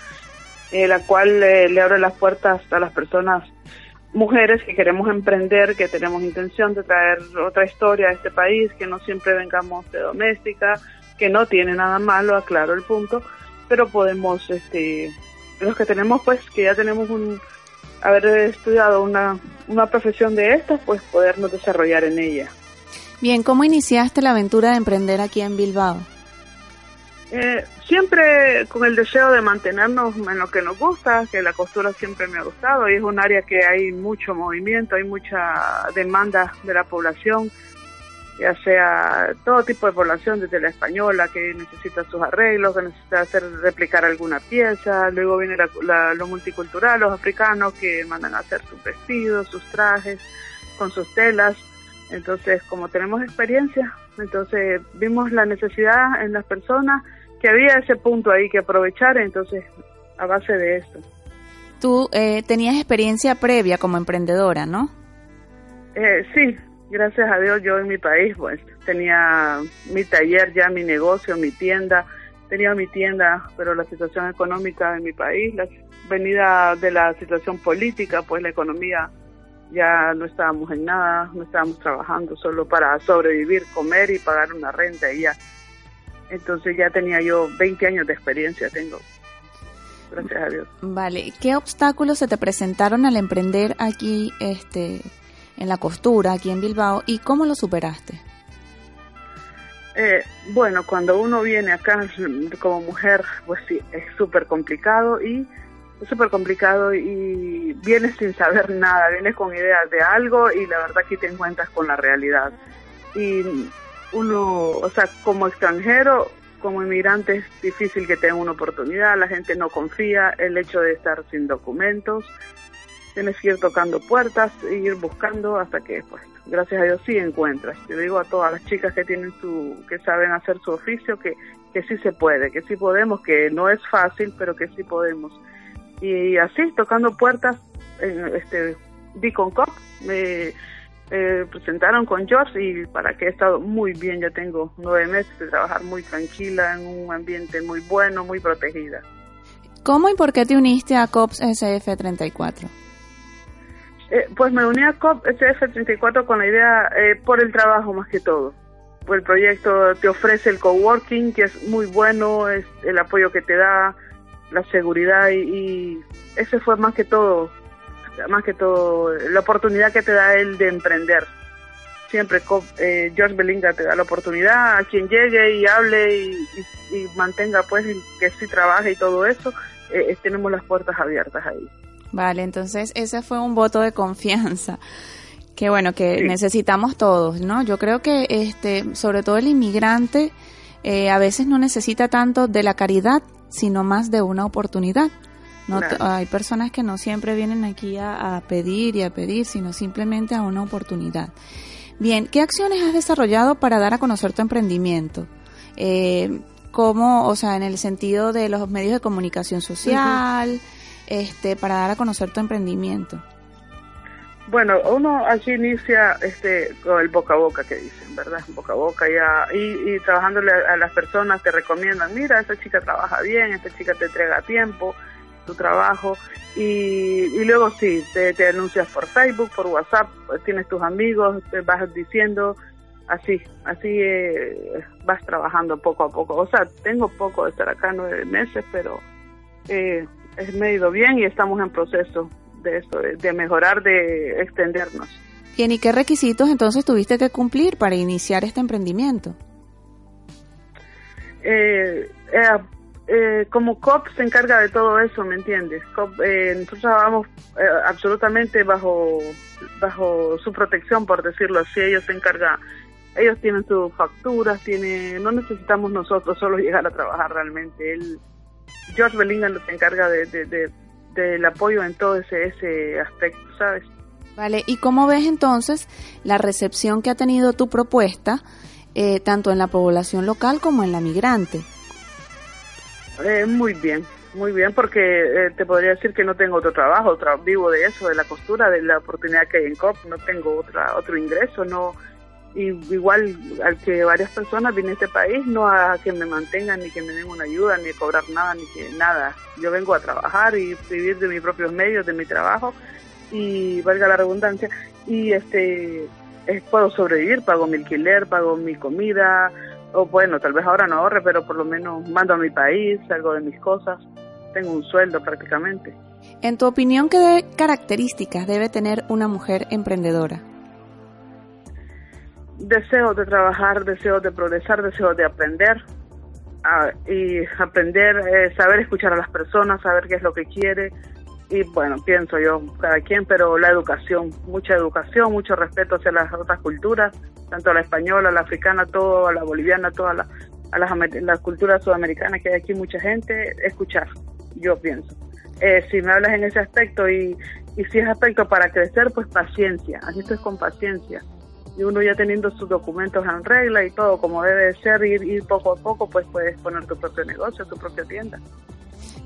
eh, 0.70 0.86
la 0.86 1.00
cual 1.00 1.42
eh, 1.42 1.70
le 1.70 1.80
abre 1.80 1.98
las 1.98 2.12
puertas 2.12 2.60
a 2.70 2.78
las 2.78 2.92
personas, 2.92 3.48
mujeres 4.12 4.62
que 4.62 4.74
queremos 4.74 5.08
emprender, 5.08 5.74
que 5.74 5.88
tenemos 5.88 6.22
intención 6.22 6.74
de 6.74 6.82
traer 6.82 7.18
otra 7.38 7.64
historia 7.64 8.08
a 8.08 8.12
este 8.12 8.30
país, 8.30 8.70
que 8.74 8.86
no 8.86 8.98
siempre 9.00 9.32
vengamos 9.32 9.90
de 9.90 10.00
doméstica, 10.00 10.78
que 11.18 11.30
no 11.30 11.46
tiene 11.46 11.74
nada 11.74 11.98
malo, 11.98 12.36
aclaro 12.36 12.74
el 12.74 12.82
punto, 12.82 13.22
pero 13.68 13.88
podemos, 13.88 14.48
este, 14.50 15.10
los 15.60 15.74
que 15.76 15.86
tenemos, 15.86 16.20
pues, 16.24 16.40
que 16.50 16.64
ya 16.64 16.74
tenemos 16.74 17.08
un, 17.08 17.40
haber 18.02 18.26
estudiado 18.26 19.02
una, 19.02 19.38
una 19.66 19.86
profesión 19.86 20.34
de 20.34 20.54
estas, 20.54 20.78
pues 20.84 21.00
podernos 21.10 21.50
desarrollar 21.50 22.04
en 22.04 22.18
ella. 22.18 22.48
Bien, 23.20 23.42
¿cómo 23.42 23.64
iniciaste 23.64 24.22
la 24.22 24.30
aventura 24.30 24.70
de 24.70 24.76
emprender 24.76 25.20
aquí 25.20 25.40
en 25.40 25.56
Bilbao? 25.56 25.98
Eh, 27.30 27.64
siempre 27.86 28.64
con 28.68 28.84
el 28.86 28.96
deseo 28.96 29.30
de 29.32 29.42
mantenernos 29.42 30.16
en 30.16 30.38
lo 30.38 30.48
que 30.50 30.62
nos 30.62 30.78
gusta, 30.78 31.24
que 31.30 31.42
la 31.42 31.52
costura 31.52 31.92
siempre 31.92 32.26
me 32.28 32.38
ha 32.38 32.42
gustado 32.42 32.88
y 32.88 32.94
es 32.94 33.02
un 33.02 33.18
área 33.18 33.42
que 33.42 33.64
hay 33.66 33.92
mucho 33.92 34.34
movimiento, 34.34 34.94
hay 34.96 35.04
mucha 35.04 35.86
demanda 35.94 36.54
de 36.62 36.72
la 36.72 36.84
población, 36.84 37.50
ya 38.40 38.54
sea 38.62 39.34
todo 39.44 39.62
tipo 39.64 39.86
de 39.88 39.92
población, 39.92 40.40
desde 40.40 40.60
la 40.60 40.68
española 40.68 41.28
que 41.28 41.52
necesita 41.54 42.04
sus 42.04 42.22
arreglos, 42.22 42.74
que 42.76 42.82
necesita 42.82 43.20
hacer 43.20 43.42
replicar 43.62 44.04
alguna 44.06 44.38
pieza, 44.40 45.10
luego 45.10 45.36
viene 45.36 45.56
la, 45.56 45.68
la- 45.82 46.14
lo 46.14 46.28
multicultural, 46.28 47.00
los 47.00 47.12
africanos 47.12 47.74
que 47.74 48.04
mandan 48.06 48.34
a 48.36 48.38
hacer 48.38 48.62
sus 48.70 48.82
vestidos, 48.84 49.48
sus 49.48 49.62
trajes, 49.64 50.18
con 50.78 50.90
sus 50.92 51.12
telas. 51.14 51.56
Entonces, 52.10 52.62
como 52.64 52.88
tenemos 52.88 53.22
experiencia, 53.22 53.92
entonces 54.18 54.80
vimos 54.94 55.30
la 55.32 55.44
necesidad 55.44 56.22
en 56.22 56.32
las 56.32 56.44
personas 56.44 57.02
que 57.40 57.48
había 57.48 57.78
ese 57.78 57.96
punto 57.96 58.30
ahí 58.30 58.48
que 58.48 58.58
aprovechar, 58.58 59.18
entonces 59.18 59.64
a 60.16 60.26
base 60.26 60.52
de 60.52 60.78
esto. 60.78 60.98
Tú 61.80 62.08
eh, 62.12 62.42
tenías 62.42 62.74
experiencia 62.76 63.36
previa 63.36 63.78
como 63.78 63.96
emprendedora, 63.96 64.66
¿no? 64.66 64.90
Eh, 65.94 66.26
sí, 66.34 66.56
gracias 66.90 67.30
a 67.30 67.38
Dios 67.38 67.62
yo 67.62 67.78
en 67.78 67.88
mi 67.88 67.98
país 67.98 68.34
pues 68.36 68.60
tenía 68.84 69.60
mi 69.92 70.04
taller 70.04 70.52
ya, 70.54 70.68
mi 70.68 70.82
negocio, 70.82 71.36
mi 71.36 71.50
tienda, 71.50 72.06
tenía 72.48 72.74
mi 72.74 72.86
tienda, 72.86 73.48
pero 73.56 73.74
la 73.74 73.84
situación 73.84 74.28
económica 74.28 74.96
en 74.96 75.04
mi 75.04 75.12
país, 75.12 75.54
la 75.54 75.68
venida 76.08 76.74
de 76.76 76.90
la 76.90 77.14
situación 77.14 77.58
política, 77.58 78.22
pues 78.22 78.42
la 78.42 78.48
economía 78.48 79.10
ya 79.70 80.14
no 80.14 80.24
estábamos 80.24 80.70
en 80.70 80.84
nada, 80.84 81.30
no 81.34 81.42
estábamos 81.42 81.78
trabajando 81.80 82.36
solo 82.36 82.66
para 82.66 82.98
sobrevivir, 83.00 83.64
comer 83.74 84.10
y 84.10 84.18
pagar 84.18 84.52
una 84.52 84.72
renta 84.72 85.12
y 85.12 85.22
ya. 85.22 85.32
Entonces 86.30 86.76
ya 86.76 86.90
tenía 86.90 87.20
yo 87.20 87.48
20 87.58 87.86
años 87.86 88.06
de 88.06 88.12
experiencia, 88.12 88.68
tengo. 88.70 88.98
Gracias 90.10 90.42
a 90.42 90.48
Dios. 90.48 90.68
Vale, 90.80 91.32
¿qué 91.40 91.56
obstáculos 91.56 92.18
se 92.18 92.28
te 92.28 92.38
presentaron 92.38 93.04
al 93.04 93.16
emprender 93.16 93.76
aquí 93.78 94.32
este, 94.40 95.00
en 95.56 95.68
la 95.68 95.76
costura, 95.76 96.32
aquí 96.32 96.50
en 96.50 96.60
Bilbao, 96.60 97.02
y 97.06 97.18
cómo 97.18 97.44
lo 97.44 97.54
superaste? 97.54 98.20
Eh, 99.96 100.22
bueno, 100.50 100.84
cuando 100.84 101.18
uno 101.18 101.42
viene 101.42 101.72
acá 101.72 102.08
como 102.60 102.80
mujer, 102.82 103.24
pues 103.46 103.60
sí, 103.66 103.80
es 103.90 104.04
súper 104.16 104.46
complicado 104.46 105.20
y 105.20 105.46
es 106.00 106.08
súper 106.08 106.30
complicado 106.30 106.94
y 106.94 107.72
vienes 107.84 108.16
sin 108.16 108.34
saber 108.34 108.70
nada, 108.70 109.10
vienes 109.10 109.34
con 109.34 109.54
ideas 109.54 109.90
de 109.90 110.00
algo 110.00 110.50
y 110.52 110.66
la 110.66 110.78
verdad 110.78 111.02
que 111.08 111.16
te 111.16 111.26
encuentras 111.26 111.68
con 111.70 111.86
la 111.86 111.96
realidad. 111.96 112.52
Y 113.14 113.68
uno, 114.12 114.70
o 114.70 114.90
sea, 114.90 115.08
como 115.24 115.48
extranjero, 115.48 116.30
como 116.60 116.82
inmigrante 116.82 117.36
es 117.36 117.62
difícil 117.62 118.06
que 118.06 118.16
tenga 118.16 118.34
una 118.34 118.52
oportunidad, 118.52 119.18
la 119.18 119.28
gente 119.28 119.56
no 119.56 119.68
confía, 119.68 120.30
el 120.38 120.56
hecho 120.56 120.80
de 120.80 120.92
estar 120.92 121.24
sin 121.30 121.46
documentos, 121.46 122.24
tienes 123.14 123.36
que 123.40 123.48
ir 123.48 123.58
tocando 123.58 124.00
puertas 124.00 124.52
e 124.70 124.76
ir 124.76 124.94
buscando 124.94 125.56
hasta 125.56 125.80
que, 125.80 126.02
pues, 126.08 126.22
gracias 126.46 126.80
a 126.80 126.84
Dios 126.84 127.00
sí 127.04 127.16
encuentras. 127.16 127.76
Yo 127.88 127.96
digo 127.98 128.18
a 128.18 128.24
todas 128.24 128.52
las 128.52 128.64
chicas 128.66 128.94
que 128.94 129.04
tienen 129.04 129.32
su, 129.40 129.84
que 129.88 129.98
saben 129.98 130.32
hacer 130.32 130.58
su 130.64 130.72
oficio, 130.72 131.18
que, 131.18 131.34
que 131.72 131.82
sí 131.82 131.96
se 131.98 132.12
puede, 132.12 132.50
que 132.50 132.62
sí 132.62 132.76
podemos, 132.76 133.20
que 133.22 133.50
no 133.50 133.68
es 133.68 133.80
fácil, 133.88 134.32
pero 134.38 134.54
que 134.54 134.68
sí 134.68 134.84
podemos. 134.84 135.32
Y 136.00 136.36
así, 136.36 136.72
tocando 136.76 137.16
puertas, 137.16 137.56
en 138.00 138.34
este, 138.34 138.76
di 139.14 139.32
con 139.32 139.50
COP, 139.50 139.70
me 140.06 140.52
eh, 141.10 141.46
presentaron 141.50 142.04
con 142.04 142.26
George 142.28 142.62
y 142.62 142.86
para 142.86 143.16
que 143.16 143.26
he 143.26 143.28
estado 143.30 143.60
muy 143.60 143.92
bien, 143.94 144.20
ya 144.20 144.30
tengo 144.30 144.72
nueve 144.76 145.06
meses 145.06 145.38
de 145.38 145.48
trabajar 145.48 145.82
muy 145.82 146.02
tranquila, 146.02 146.74
en 146.74 146.86
un 146.86 147.12
ambiente 147.12 147.62
muy 147.62 147.80
bueno, 147.80 148.24
muy 148.24 148.40
protegida. 148.40 149.00
¿Cómo 149.82 150.08
y 150.10 150.14
por 150.14 150.32
qué 150.32 150.44
te 150.44 150.56
uniste 150.56 150.96
a 150.96 151.06
COPS 151.06 151.40
SF34? 151.40 152.68
Eh, 154.10 154.26
pues 154.36 154.52
me 154.52 154.66
uní 154.66 154.82
a 154.82 154.92
COP 154.94 155.24
SF34 155.24 156.24
con 156.24 156.38
la 156.38 156.46
idea, 156.46 156.90
eh, 156.96 157.20
por 157.24 157.42
el 157.42 157.52
trabajo 157.52 157.92
más 157.92 158.08
que 158.08 158.20
todo. 158.20 158.54
Por 159.06 159.18
el 159.18 159.22
proyecto 159.22 159.94
te 159.96 160.08
ofrece 160.08 160.50
el 160.50 160.58
coworking, 160.58 161.32
que 161.32 161.42
es 161.42 161.68
muy 161.68 161.86
bueno, 161.86 162.48
es 162.48 162.66
el 162.84 162.98
apoyo 162.98 163.30
que 163.30 163.40
te 163.42 163.56
da, 163.56 163.94
la 164.50 164.62
seguridad 164.64 165.28
y, 165.30 165.36
y 165.40 166.00
ese 166.36 166.58
fue 166.60 166.76
más 166.76 166.94
que 166.94 167.04
todo, 167.04 167.50
más 168.28 168.42
que 168.44 168.54
todo, 168.54 169.12
la 169.30 169.40
oportunidad 169.40 169.92
que 169.92 170.02
te 170.02 170.12
da 170.12 170.34
él 170.34 170.56
de 170.58 170.68
emprender. 170.68 171.26
Siempre 172.10 172.40
eh, 172.78 173.12
George 173.14 173.34
Belinga 173.34 173.74
te 173.74 173.82
da 173.84 173.94
la 173.94 174.02
oportunidad 174.02 174.78
a 174.78 174.84
quien 174.84 175.08
llegue 175.08 175.56
y 175.56 175.66
hable 175.66 176.16
y, 176.16 176.30
y- 176.30 176.96
y 176.96 177.06
mantenga 177.16 177.62
pues 177.68 177.84
que 178.18 178.30
sí 178.30 178.46
trabaje 178.46 178.92
y 178.92 178.96
todo 178.96 179.26
eso, 179.26 179.52
eh, 179.92 180.16
tenemos 180.22 180.50
las 180.50 180.64
puertas 180.64 180.98
abiertas 180.98 181.44
ahí. 181.46 181.68
Vale, 182.10 182.42
entonces 182.42 182.92
ese 182.94 183.20
fue 183.20 183.38
un 183.38 183.54
voto 183.54 183.80
de 183.82 183.92
confianza. 183.92 184.78
Que 185.54 185.68
bueno, 185.68 185.92
que 185.92 186.18
Sí. 186.20 186.24
necesitamos 186.24 186.96
todos, 186.96 187.40
¿no? 187.42 187.62
Yo 187.62 187.76
creo 187.78 188.00
que 188.00 188.26
este, 188.30 188.94
sobre 188.94 189.22
todo 189.22 189.36
el 189.36 189.48
inmigrante, 189.48 190.30
eh, 190.84 191.10
a 191.10 191.18
veces 191.18 191.46
no 191.48 191.58
necesita 191.58 192.08
tanto 192.08 192.46
de 192.46 192.62
la 192.62 192.74
caridad, 192.74 193.22
sino 193.48 193.84
más 193.84 194.10
de 194.10 194.22
una 194.22 194.44
oportunidad. 194.44 195.10
No, 195.66 195.80
Claro. 195.80 195.96
hay 196.00 196.24
personas 196.26 196.70
que 196.70 196.82
no 196.82 196.96
siempre 196.96 197.34
vienen 197.34 197.64
aquí 197.64 197.98
a, 197.98 198.36
a 198.36 198.40
pedir 198.40 198.96
y 198.96 199.02
a 199.02 199.10
pedir, 199.10 199.44
sino 199.44 199.72
simplemente 199.74 200.34
a 200.34 200.40
una 200.42 200.62
oportunidad. 200.62 201.28
Bien, 201.98 202.26
¿qué 202.26 202.40
acciones 202.40 202.82
has 202.82 202.94
desarrollado 202.94 203.56
para 203.56 203.78
dar 203.78 203.92
a 203.92 203.98
conocer 203.98 204.32
tu 204.32 204.40
emprendimiento? 204.40 205.26
Eh, 205.76 206.40
¿Cómo, 206.70 207.26
o 207.26 207.34
sea, 207.36 207.56
en 207.56 207.62
el 207.62 207.76
sentido 207.76 208.32
de 208.32 208.48
los 208.48 208.68
medios 208.70 208.92
de 208.92 209.00
comunicación 209.00 209.60
social, 209.62 210.60
este, 211.06 211.56
para 211.56 211.74
dar 211.76 211.90
a 211.90 211.96
conocer 211.96 212.30
tu 212.32 212.40
emprendimiento? 212.40 213.22
Bueno, 214.50 214.80
uno 214.90 215.26
así 215.26 215.52
inicia 215.52 216.12
este 216.22 216.74
con 216.82 217.00
el 217.00 217.08
boca 217.08 217.34
a 217.34 217.36
boca 217.36 217.64
que 217.64 217.74
dicen, 217.74 218.16
¿verdad? 218.16 218.40
Boca 218.48 218.72
a 218.72 218.76
boca 218.76 219.06
ya 219.08 219.46
y, 219.54 219.94
y 219.94 220.00
trabajándole 220.00 220.50
a, 220.50 220.76
las 220.78 220.90
personas 220.92 221.42
te 221.42 221.50
recomiendan, 221.50 222.14
mira, 222.14 222.40
esta 222.40 222.56
chica 222.56 222.80
trabaja 222.80 223.20
bien, 223.20 223.52
esta 223.52 223.68
chica 223.76 223.92
te 223.92 224.06
entrega 224.06 224.40
tiempo 224.42 224.94
tu 225.46 225.54
trabajo 225.54 226.16
y, 226.56 227.24
y 227.24 227.44
luego 227.44 227.70
sí, 227.70 228.02
te, 228.14 228.48
anuncias 228.48 228.88
por 228.88 229.06
Facebook, 229.06 229.50
por 229.54 229.66
WhatsApp, 229.66 230.08
pues, 230.26 230.42
tienes 230.44 230.66
tus 230.66 230.80
amigos, 230.80 231.42
te 231.50 231.60
vas 231.60 231.92
diciendo 231.92 232.56
así, 233.06 233.42
así 233.64 233.88
eh, 234.00 234.82
vas 235.04 235.24
trabajando 235.26 235.76
poco 235.76 236.04
a 236.04 236.08
poco. 236.10 236.36
O 236.36 236.46
sea, 236.46 236.66
tengo 236.82 237.08
poco 237.08 237.44
de 237.44 237.50
estar 237.50 237.68
acá, 237.68 237.92
nueve 237.92 238.24
meses, 238.24 238.64
pero 238.72 238.98
eh, 239.68 240.06
me 240.54 240.72
ido 240.72 240.90
bien 240.90 241.18
y 241.18 241.24
estamos 241.24 241.60
en 241.60 241.70
proceso 241.70 242.30
de 242.62 242.78
esto, 242.78 243.00
de, 243.00 243.16
de 243.16 243.32
mejorar, 243.32 243.82
de 243.82 244.40
extendernos. 244.42 245.08
Bien, 245.56 245.72
¿y 245.72 245.78
qué 245.78 245.90
requisitos 245.92 246.48
entonces 246.48 246.84
tuviste 246.84 247.18
que 247.18 247.30
cumplir 247.30 247.76
para 247.76 247.94
iniciar 247.96 248.44
este 248.44 248.60
emprendimiento? 248.60 249.34
Eh, 251.42 252.10
eh, 252.32 252.58
eh, 253.06 253.46
como 253.50 253.80
COP 253.80 254.08
se 254.16 254.22
encarga 254.22 254.60
de 254.60 254.68
todo 254.68 254.98
eso, 255.00 255.24
¿me 255.24 255.36
entiendes? 255.36 255.82
COP, 255.94 256.20
eh, 256.24 256.54
nosotros 256.56 256.80
trabajamos 256.82 257.26
eh, 257.58 257.62
absolutamente 257.86 258.62
bajo 258.62 259.18
bajo 259.80 260.38
su 260.38 260.52
protección, 260.52 261.06
por 261.06 261.22
decirlo 261.22 261.60
así. 261.60 261.80
Ellos 261.80 262.04
se 262.04 262.12
encargan, 262.12 262.60
ellos 263.16 263.38
tienen 263.40 263.66
sus 263.66 263.92
facturas, 263.94 264.60
tiene, 264.62 265.18
no 265.20 265.32
necesitamos 265.32 265.90
nosotros 265.90 266.38
solo 266.38 266.58
llegar 266.58 266.86
a 266.86 266.90
trabajar 266.90 267.32
realmente. 267.32 267.94
Él, 267.94 268.18
George 268.94 269.16
Bellingham 269.16 269.58
se 269.66 269.72
encarga 269.72 270.08
de, 270.08 270.26
de, 270.26 270.44
de- 270.44 270.70
del 271.22 271.44
apoyo 271.44 271.82
en 271.82 271.94
todo 271.94 272.16
ese 272.16 272.44
ese 272.44 273.00
aspecto, 273.00 273.40
¿sabes? 273.58 273.84
Vale, 274.36 274.62
¿y 274.66 274.76
cómo 274.76 275.06
ves 275.06 275.26
entonces 275.26 275.88
la 276.24 276.38
recepción 276.38 277.02
que 277.02 277.10
ha 277.10 277.14
tenido 277.16 277.52
tu 277.54 277.68
propuesta, 277.68 278.40
eh, 278.94 279.18
tanto 279.20 279.50
en 279.50 279.58
la 279.58 279.66
población 279.66 280.26
local 280.26 280.60
como 280.60 280.84
en 280.84 280.92
la 280.92 281.00
migrante? 281.00 281.60
Eh, 283.24 283.46
muy 283.46 283.74
bien, 283.74 284.04
muy 284.34 284.52
bien, 284.52 284.72
porque 284.72 285.00
eh, 285.00 285.50
te 285.56 285.66
podría 285.66 285.90
decir 285.90 286.14
que 286.14 286.22
no 286.22 286.36
tengo 286.36 286.56
otro 286.58 286.72
trabajo, 286.72 287.18
tra- 287.18 287.42
vivo 287.42 287.68
de 287.70 287.84
eso, 287.86 288.08
de 288.08 288.14
la 288.14 288.24
costura, 288.24 288.70
de 288.70 288.80
la 288.82 288.98
oportunidad 288.98 289.48
que 289.48 289.58
hay 289.58 289.64
en 289.64 289.74
COP, 289.74 289.96
no 290.08 290.16
tengo 290.18 290.58
otra 290.60 290.94
otro 290.96 291.16
ingreso, 291.16 291.64
no 291.64 291.94
y 292.54 292.68
igual 292.92 293.36
al 293.64 293.76
que 293.78 294.04
varias 294.04 294.30
personas 294.30 294.74
vienen 294.74 294.90
a 294.90 294.94
este 294.94 295.08
país, 295.08 295.46
no 295.46 295.68
a 295.68 295.98
que 296.02 296.12
me 296.12 296.26
mantengan, 296.26 296.80
ni 296.80 296.90
que 296.90 297.02
me 297.02 297.12
den 297.12 297.26
una 297.26 297.44
ayuda, 297.44 297.76
ni 297.78 297.90
a 297.90 297.98
cobrar 297.98 298.24
nada, 298.30 298.54
ni 298.54 298.64
que 298.74 298.90
nada. 298.96 299.34
Yo 299.60 299.70
vengo 299.70 299.94
a 299.94 300.00
trabajar 300.00 300.56
y 300.56 300.76
vivir 300.90 301.18
de 301.18 301.28
mis 301.28 301.40
propios 301.40 301.72
medios, 301.72 302.06
de 302.06 302.12
mi 302.12 302.24
trabajo, 302.24 302.74
y 303.30 303.80
valga 303.82 304.08
la 304.08 304.16
redundancia, 304.16 304.68
y 305.06 305.32
este 305.32 306.08
eh, 306.46 306.62
puedo 306.70 306.90
sobrevivir, 306.90 307.42
pago 307.42 307.66
mi 307.66 307.76
alquiler, 307.76 308.26
pago 308.26 308.56
mi 308.56 308.74
comida, 308.74 309.52
o 309.92 310.06
bueno, 310.06 310.40
tal 310.40 310.52
vez 310.52 310.64
ahora 310.66 310.86
no 310.86 310.96
ahorre, 310.96 311.22
pero 311.22 311.46
por 311.46 311.56
lo 311.56 311.64
menos 311.64 312.08
mando 312.08 312.34
a 312.34 312.36
mi 312.36 312.50
país, 312.50 313.00
salgo 313.06 313.34
de 313.34 313.40
mis 313.40 313.60
cosas, 313.60 313.98
tengo 314.54 314.72
un 314.72 314.82
sueldo 314.84 315.22
prácticamente. 315.22 315.94
En 316.42 316.56
tu 316.56 316.66
opinión, 316.66 317.08
¿qué 317.08 317.44
características 317.56 318.46
debe 318.46 318.68
tener 318.68 319.04
una 319.08 319.28
mujer 319.28 319.66
emprendedora? 319.70 320.40
Deseo 322.58 323.14
de 323.14 323.24
trabajar, 323.24 323.84
deseo 323.84 324.20
de 324.20 324.32
progresar, 324.32 324.82
deseo 324.82 325.14
de 325.14 325.24
aprender, 325.24 325.82
ah, 326.64 326.90
y 327.06 327.44
aprender, 327.58 328.16
eh, 328.28 328.54
saber 328.56 328.80
escuchar 328.80 329.12
a 329.12 329.16
las 329.16 329.30
personas, 329.30 329.80
saber 329.80 330.08
qué 330.08 330.16
es 330.16 330.22
lo 330.22 330.32
que 330.32 330.44
quiere, 330.44 330.92
y 331.50 331.62
bueno, 331.72 331.96
pienso 332.04 332.38
yo, 332.38 332.60
cada 332.80 333.00
quien, 333.00 333.24
pero 333.24 333.56
la 333.58 333.68
educación, 333.68 334.30
mucha 334.46 334.74
educación, 334.74 335.32
mucho 335.32 335.54
respeto 335.56 335.94
hacia 335.96 336.12
las 336.12 336.32
otras 336.32 336.58
culturas, 336.60 337.16
tanto 337.48 337.70
a 337.70 337.74
la 337.74 337.80
española, 337.80 338.28
a 338.28 338.32
la 338.32 338.40
africana, 338.40 338.84
todo, 338.86 339.28
a 339.28 339.32
la 339.32 339.44
boliviana, 339.44 339.90
todas 339.90 340.16
la- 340.16 340.28
a 340.72 340.78
las, 340.78 340.90
las 341.22 341.40
culturas 341.40 341.82
sudamericanas 341.82 342.42
que 342.42 342.50
hay 342.50 342.56
aquí 342.56 342.74
mucha 342.74 343.00
gente, 343.00 343.54
escuchar, 343.64 344.06
yo 344.56 344.76
pienso. 344.78 345.16
Eh, 345.62 345.82
si 345.90 346.02
me 346.02 346.12
hablas 346.12 346.32
en 346.34 346.44
ese 346.44 346.58
aspecto 346.58 347.08
y, 347.08 347.34
y 347.76 347.84
si 347.86 348.00
es 348.00 348.08
aspecto 348.08 348.46
para 348.46 348.68
crecer, 348.70 349.10
pues 349.14 349.26
paciencia, 349.28 349.98
aquí 350.06 350.20
esto 350.20 350.34
es 350.34 350.40
con 350.40 350.58
paciencia. 350.58 351.22
Y 351.78 351.84
uno 351.84 352.02
ya 352.02 352.14
teniendo 352.14 352.50
sus 352.50 352.68
documentos 352.68 353.24
en 353.24 353.44
regla 353.44 353.84
y 353.84 353.90
todo 353.92 354.18
como 354.18 354.42
debe 354.42 354.66
de 354.66 354.74
ser, 354.80 355.04
ir, 355.04 355.22
ir 355.22 355.44
poco 355.44 355.72
a 355.72 355.76
poco, 355.76 356.10
pues 356.10 356.26
puedes 356.30 356.58
poner 356.60 356.84
tu 356.86 356.96
propio 356.96 357.24
negocio, 357.24 357.64
tu 357.64 357.76
propia 357.76 358.04
tienda. 358.04 358.38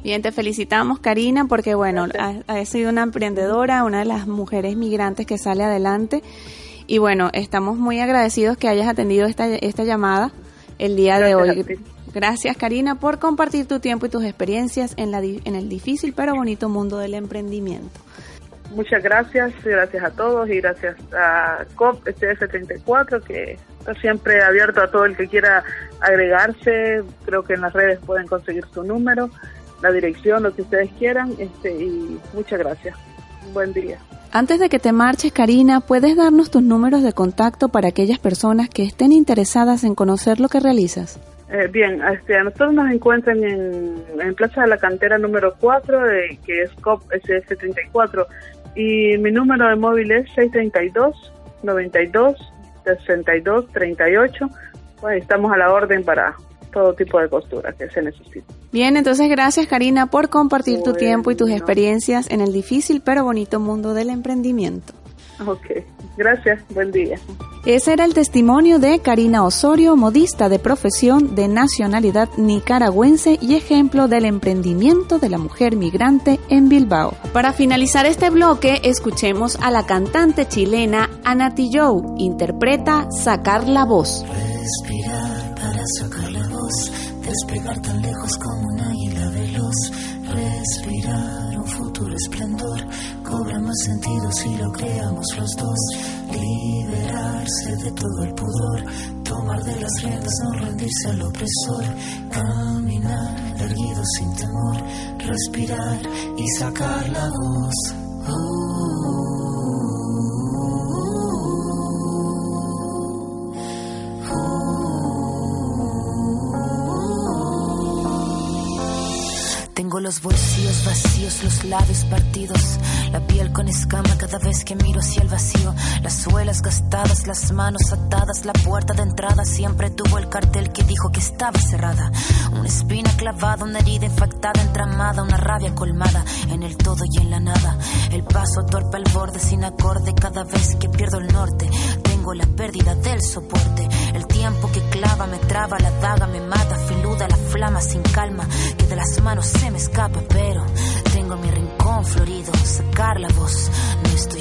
Bien, 0.04 0.20
te 0.20 0.32
felicitamos, 0.32 0.98
Karina, 0.98 1.46
porque 1.46 1.74
bueno, 1.74 2.06
has, 2.18 2.44
has 2.46 2.68
sido 2.68 2.90
una 2.90 3.02
emprendedora, 3.02 3.84
una 3.84 4.00
de 4.00 4.04
las 4.04 4.26
mujeres 4.26 4.76
migrantes 4.76 5.26
que 5.26 5.38
sale 5.38 5.64
adelante. 5.64 6.22
Y 6.86 6.98
bueno, 6.98 7.30
estamos 7.32 7.78
muy 7.78 8.00
agradecidos 8.00 8.56
que 8.56 8.68
hayas 8.68 8.88
atendido 8.88 9.26
esta, 9.26 9.46
esta 9.46 9.84
llamada 9.84 10.32
el 10.78 10.96
día 10.96 11.18
de 11.20 11.34
Gracias 11.34 11.66
hoy. 11.66 11.78
Gracias, 12.12 12.56
Karina, 12.58 12.96
por 12.96 13.18
compartir 13.18 13.66
tu 13.66 13.80
tiempo 13.80 14.04
y 14.04 14.10
tus 14.10 14.24
experiencias 14.24 14.92
en, 14.98 15.10
la, 15.10 15.22
en 15.22 15.54
el 15.54 15.68
difícil 15.70 16.12
pero 16.12 16.34
bonito 16.34 16.68
mundo 16.68 16.98
del 16.98 17.14
emprendimiento. 17.14 18.00
Muchas 18.74 19.02
gracias, 19.02 19.52
gracias 19.62 20.02
a 20.02 20.10
todos 20.10 20.48
y 20.48 20.60
gracias 20.60 20.96
a 21.12 21.64
COP 21.74 22.04
SF34 22.06 23.22
que 23.22 23.58
está 23.78 23.94
siempre 23.94 24.42
abierto 24.42 24.80
a 24.80 24.90
todo 24.90 25.04
el 25.04 25.16
que 25.16 25.28
quiera 25.28 25.62
agregarse. 26.00 27.02
Creo 27.26 27.42
que 27.42 27.54
en 27.54 27.60
las 27.60 27.72
redes 27.72 27.98
pueden 28.06 28.26
conseguir 28.26 28.64
su 28.72 28.82
número, 28.82 29.28
la 29.82 29.92
dirección, 29.92 30.42
lo 30.42 30.54
que 30.54 30.62
ustedes 30.62 30.90
quieran. 30.98 31.34
Este, 31.38 31.70
y 31.70 32.18
muchas 32.32 32.58
gracias. 32.58 32.96
Un 33.46 33.54
buen 33.54 33.72
día. 33.74 33.98
Antes 34.30 34.58
de 34.58 34.70
que 34.70 34.78
te 34.78 34.92
marches, 34.92 35.32
Karina, 35.32 35.80
¿puedes 35.80 36.16
darnos 36.16 36.50
tus 36.50 36.62
números 36.62 37.02
de 37.02 37.12
contacto 37.12 37.68
para 37.68 37.88
aquellas 37.88 38.18
personas 38.18 38.70
que 38.70 38.84
estén 38.84 39.12
interesadas 39.12 39.84
en 39.84 39.94
conocer 39.94 40.40
lo 40.40 40.48
que 40.48 40.60
realizas? 40.60 41.20
Eh, 41.50 41.68
bien, 41.70 42.00
este, 42.02 42.38
a 42.38 42.44
nosotros 42.44 42.72
nos 42.72 42.90
encuentran 42.90 43.44
en, 43.44 44.02
en 44.18 44.34
Plaza 44.34 44.62
de 44.62 44.68
la 44.68 44.78
Cantera 44.78 45.18
número 45.18 45.54
4, 45.60 46.00
de, 46.04 46.38
que 46.46 46.62
es 46.62 46.70
COP 46.80 47.02
SF34, 47.10 48.26
y 48.74 49.16
mi 49.18 49.30
número 49.30 49.68
de 49.68 49.76
móvil 49.76 50.10
es 50.12 50.30
632 50.34 51.32
92 51.62 52.36
62 52.84 53.68
38. 53.72 54.48
Bueno, 55.00 55.18
estamos 55.18 55.52
a 55.52 55.56
la 55.56 55.72
orden 55.72 56.04
para 56.04 56.34
todo 56.72 56.94
tipo 56.94 57.20
de 57.20 57.28
costura 57.28 57.72
que 57.72 57.88
se 57.90 58.02
necesite. 58.02 58.44
Bien, 58.72 58.96
entonces 58.96 59.28
gracias 59.28 59.66
Karina 59.66 60.06
por 60.06 60.30
compartir 60.30 60.82
tu 60.82 60.94
tiempo 60.94 61.30
y 61.30 61.36
tus 61.36 61.50
experiencias 61.50 62.30
en 62.30 62.40
el 62.40 62.52
difícil 62.52 63.02
pero 63.04 63.24
bonito 63.24 63.60
mundo 63.60 63.94
del 63.94 64.10
emprendimiento. 64.10 64.94
Ok, 65.46 65.84
gracias, 66.16 66.62
buen 66.70 66.90
día. 66.90 67.18
Ese 67.64 67.92
era 67.92 68.04
el 68.04 68.12
testimonio 68.12 68.80
de 68.80 68.98
Karina 68.98 69.44
Osorio, 69.44 69.94
modista 69.94 70.48
de 70.48 70.58
profesión 70.58 71.36
de 71.36 71.46
nacionalidad 71.46 72.28
nicaragüense 72.36 73.38
y 73.40 73.54
ejemplo 73.54 74.08
del 74.08 74.24
emprendimiento 74.24 75.20
de 75.20 75.28
la 75.28 75.38
mujer 75.38 75.76
migrante 75.76 76.40
en 76.48 76.68
Bilbao. 76.68 77.14
Para 77.32 77.52
finalizar 77.52 78.04
este 78.04 78.30
bloque, 78.30 78.80
escuchemos 78.82 79.56
a 79.62 79.70
la 79.70 79.86
cantante 79.86 80.48
chilena 80.48 81.08
Ana 81.22 81.54
Tillou, 81.54 82.16
interpreta 82.18 83.06
Sacar 83.12 83.68
la 83.68 83.84
voz. 83.84 84.24
Respirar 84.26 85.54
para 85.54 85.84
sacar 86.00 86.32
la 86.32 86.48
voz, 86.48 86.90
despegar 87.24 87.80
tan 87.80 88.02
lejos 88.02 88.38
como 88.38 88.72
un 88.72 88.80
águila 88.80 89.30
veloz. 89.30 89.92
Respirar 90.34 91.60
un 91.60 91.66
futuro 91.66 92.16
esplendor, 92.16 92.80
cobra 93.22 93.60
más 93.60 93.78
sentido 93.84 94.32
si 94.32 94.56
lo 94.56 94.72
creamos 94.72 95.26
los 95.38 95.56
dos. 95.56 96.21
Liberarse 96.32 97.76
de 97.76 97.92
todo 97.92 98.24
el 98.24 98.34
pudor, 98.34 98.84
tomar 99.22 99.62
de 99.64 99.80
las 99.80 99.90
riendas, 100.02 100.32
no 100.44 100.58
rendirse 100.58 101.08
al 101.10 101.22
opresor. 101.22 101.84
Caminar 102.30 103.54
erguido 103.58 104.02
sin 104.18 104.34
temor, 104.34 104.76
respirar 105.18 106.00
y 106.36 106.48
sacar 106.58 107.08
la 107.10 107.28
voz. 107.28 108.02
Tengo 108.26 109.51
los 120.12 120.20
bolsillos 120.20 120.84
vacíos, 120.84 121.42
los 121.42 121.64
labios 121.64 122.04
partidos, 122.04 122.78
la 123.12 123.26
piel 123.26 123.50
con 123.50 123.66
escama 123.66 124.14
cada 124.18 124.38
vez 124.38 124.62
que 124.62 124.76
miro 124.76 125.00
hacia 125.00 125.22
el 125.22 125.28
vacío, 125.28 125.74
las 126.02 126.12
suelas 126.12 126.60
gastadas, 126.60 127.26
las 127.26 127.50
manos 127.52 127.90
atadas, 127.90 128.44
la 128.44 128.52
puerta 128.52 128.92
de 128.92 129.04
entrada 129.04 129.46
siempre 129.46 129.88
tuvo 129.88 130.18
el 130.18 130.28
cartel 130.28 130.70
que 130.70 130.84
dijo 130.84 131.10
que 131.10 131.20
estaba 131.20 131.58
cerrada. 131.58 132.12
Una 132.52 132.68
espina 132.68 133.10
clavada, 133.16 133.64
una 133.64 133.78
herida 133.78 134.04
infectada, 134.04 134.60
entramada, 134.60 135.22
una 135.22 135.38
rabia 135.38 135.74
colmada 135.74 136.22
en 136.50 136.62
el 136.62 136.76
todo 136.76 137.04
y 137.10 137.18
en 137.18 137.30
la 137.30 137.40
nada. 137.40 137.78
El 138.10 138.24
paso 138.24 138.66
torpe 138.66 138.98
al 138.98 139.04
borde 139.14 139.38
sin 139.38 139.64
acorde 139.64 140.12
cada 140.14 140.44
vez 140.44 140.76
que 140.76 140.90
pierdo 140.90 141.18
el 141.20 141.32
norte. 141.32 141.70
Tengo 142.02 142.34
la 142.34 142.46
pérdida 142.46 142.94
del 142.96 143.22
soporte, 143.22 143.88
el 144.12 144.26
tiempo 144.26 144.70
que 144.70 144.80
clava 144.90 145.26
me 145.26 145.38
traba, 145.38 145.78
la 145.78 145.90
daga 145.90 146.26
me 146.26 146.40
mata, 146.40 146.76
filuda 146.86 147.26
la 147.28 147.36
flama 147.36 147.80
sin 147.80 148.02
calma, 148.02 148.46
que 148.76 148.86
de 148.86 148.96
las 148.96 149.20
manos 149.22 149.46
se 149.46 149.70
me 149.70 149.78
escapa, 149.78 150.01
pero 150.08 150.64
tengo 151.12 151.36
mi 151.36 151.50
rincón 151.50 152.04
florido, 152.04 152.52
sacar 152.64 153.20
la 153.20 153.28
voz, 153.28 153.70
no 154.02 154.08
estoy 154.10 154.40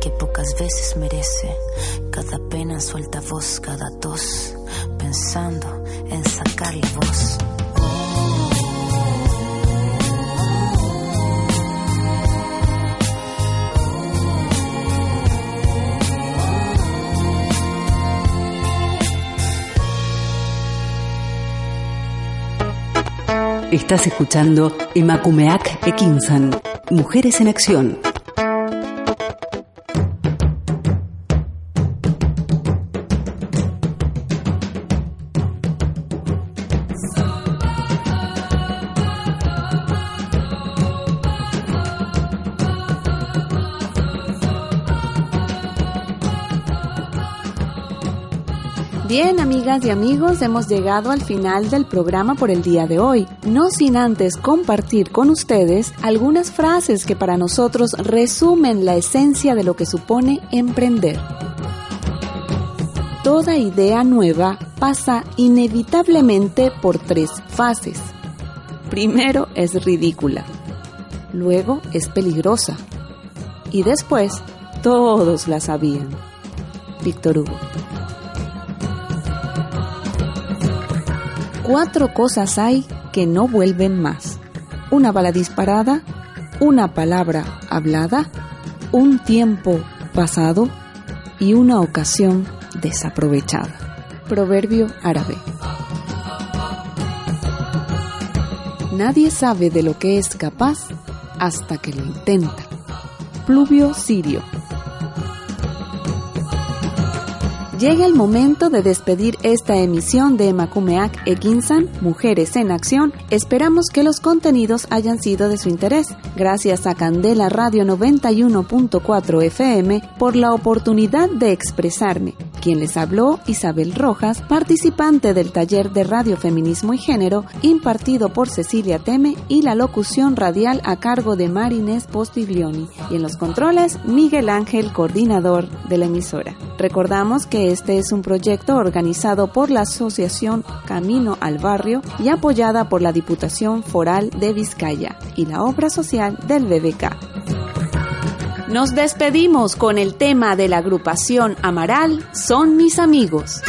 que 0.00 0.10
pocas 0.10 0.54
veces 0.58 0.96
merece. 0.96 1.54
Cada 2.10 2.38
pena 2.48 2.80
suelta 2.80 3.20
voz, 3.20 3.60
cada 3.60 3.90
tos, 4.00 4.54
pensando 4.98 5.84
en 6.10 6.24
sacar 6.24 6.74
la 6.74 6.88
voz. 6.94 7.38
Estás 23.70 24.06
escuchando 24.06 24.74
Emakumeak 24.94 25.86
Ekinsan, 25.86 26.58
Mujeres 26.90 27.40
en 27.42 27.48
Acción. 27.48 28.07
Bien, 49.08 49.40
amigas 49.40 49.82
y 49.86 49.90
amigos, 49.90 50.42
hemos 50.42 50.68
llegado 50.68 51.10
al 51.10 51.22
final 51.22 51.70
del 51.70 51.86
programa 51.86 52.34
por 52.34 52.50
el 52.50 52.60
día 52.60 52.86
de 52.86 52.98
hoy. 52.98 53.26
No 53.46 53.70
sin 53.70 53.96
antes 53.96 54.36
compartir 54.36 55.12
con 55.12 55.30
ustedes 55.30 55.94
algunas 56.02 56.50
frases 56.50 57.06
que 57.06 57.16
para 57.16 57.38
nosotros 57.38 57.92
resumen 57.92 58.84
la 58.84 58.96
esencia 58.96 59.54
de 59.54 59.64
lo 59.64 59.74
que 59.76 59.86
supone 59.86 60.42
emprender. 60.52 61.18
Toda 63.24 63.56
idea 63.56 64.04
nueva 64.04 64.58
pasa 64.78 65.24
inevitablemente 65.38 66.70
por 66.70 66.98
tres 66.98 67.30
fases. 67.48 67.98
Primero 68.90 69.48
es 69.54 69.86
ridícula, 69.86 70.44
luego 71.32 71.80
es 71.94 72.08
peligrosa 72.08 72.76
y 73.72 73.84
después 73.84 74.42
todos 74.82 75.48
la 75.48 75.60
sabían. 75.60 76.10
Víctor 77.02 77.38
Hugo. 77.38 77.56
Cuatro 81.68 82.14
cosas 82.14 82.58
hay 82.58 82.86
que 83.12 83.26
no 83.26 83.46
vuelven 83.46 84.00
más. 84.00 84.38
Una 84.90 85.12
bala 85.12 85.32
disparada, 85.32 86.00
una 86.60 86.94
palabra 86.94 87.44
hablada, 87.68 88.30
un 88.90 89.18
tiempo 89.18 89.78
pasado 90.14 90.70
y 91.38 91.52
una 91.52 91.82
ocasión 91.82 92.46
desaprovechada. 92.80 94.24
Proverbio 94.30 94.86
árabe. 95.02 95.36
Nadie 98.92 99.30
sabe 99.30 99.68
de 99.68 99.82
lo 99.82 99.98
que 99.98 100.16
es 100.16 100.36
capaz 100.36 100.88
hasta 101.38 101.76
que 101.76 101.92
lo 101.92 102.02
intenta. 102.02 102.62
Pluvio 103.46 103.92
sirio. 103.92 104.40
Llega 107.78 108.06
el 108.06 108.14
momento 108.14 108.70
de 108.70 108.82
despedir 108.82 109.36
esta 109.44 109.76
emisión 109.76 110.36
de 110.36 110.52
Macumeac 110.52 111.22
Ekinsan, 111.28 111.88
Mujeres 112.00 112.56
en 112.56 112.72
Acción. 112.72 113.12
Esperamos 113.30 113.86
que 113.92 114.02
los 114.02 114.18
contenidos 114.18 114.88
hayan 114.90 115.22
sido 115.22 115.48
de 115.48 115.58
su 115.58 115.68
interés. 115.68 116.08
Gracias 116.34 116.88
a 116.88 116.96
Candela 116.96 117.48
Radio 117.48 117.84
91.4 117.84 119.44
FM 119.44 120.02
por 120.18 120.34
la 120.34 120.54
oportunidad 120.54 121.30
de 121.30 121.52
expresarme. 121.52 122.34
Quien 122.60 122.80
les 122.80 122.96
habló, 122.96 123.38
Isabel 123.46 123.94
Rojas, 123.94 124.42
participante 124.42 125.34
del 125.34 125.52
taller 125.52 125.92
de 125.92 126.04
Radio 126.04 126.36
Feminismo 126.36 126.94
y 126.94 126.98
Género 126.98 127.44
impartido 127.62 128.30
por 128.30 128.48
Cecilia 128.48 128.98
Teme 128.98 129.36
y 129.48 129.62
la 129.62 129.74
locución 129.74 130.36
radial 130.36 130.80
a 130.84 130.96
cargo 130.96 131.36
de 131.36 131.48
Marinés 131.48 132.06
Postiglioni. 132.06 132.88
Y 133.10 133.16
en 133.16 133.22
los 133.22 133.36
controles, 133.36 133.98
Miguel 134.04 134.48
Ángel, 134.48 134.92
coordinador 134.92 135.68
de 135.88 135.98
la 135.98 136.06
emisora. 136.06 136.56
Recordamos 136.78 137.46
que 137.46 137.70
este 137.72 137.98
es 137.98 138.12
un 138.12 138.22
proyecto 138.22 138.76
organizado 138.76 139.52
por 139.52 139.70
la 139.70 139.82
Asociación 139.82 140.64
Camino 140.86 141.36
al 141.40 141.58
Barrio 141.58 142.02
y 142.18 142.28
apoyada 142.28 142.88
por 142.88 143.02
la 143.02 143.12
Diputación 143.12 143.82
Foral 143.82 144.30
de 144.30 144.52
Vizcaya 144.52 145.18
y 145.36 145.46
la 145.46 145.62
obra 145.62 145.90
social 145.90 146.38
del 146.46 146.66
BBK. 146.66 147.37
Nos 148.68 148.94
despedimos 148.94 149.76
con 149.76 149.96
el 149.96 150.14
tema 150.14 150.54
de 150.54 150.68
la 150.68 150.78
agrupación 150.78 151.56
Amaral, 151.62 152.22
Son 152.34 152.76
mis 152.76 152.98
amigos. 152.98 153.62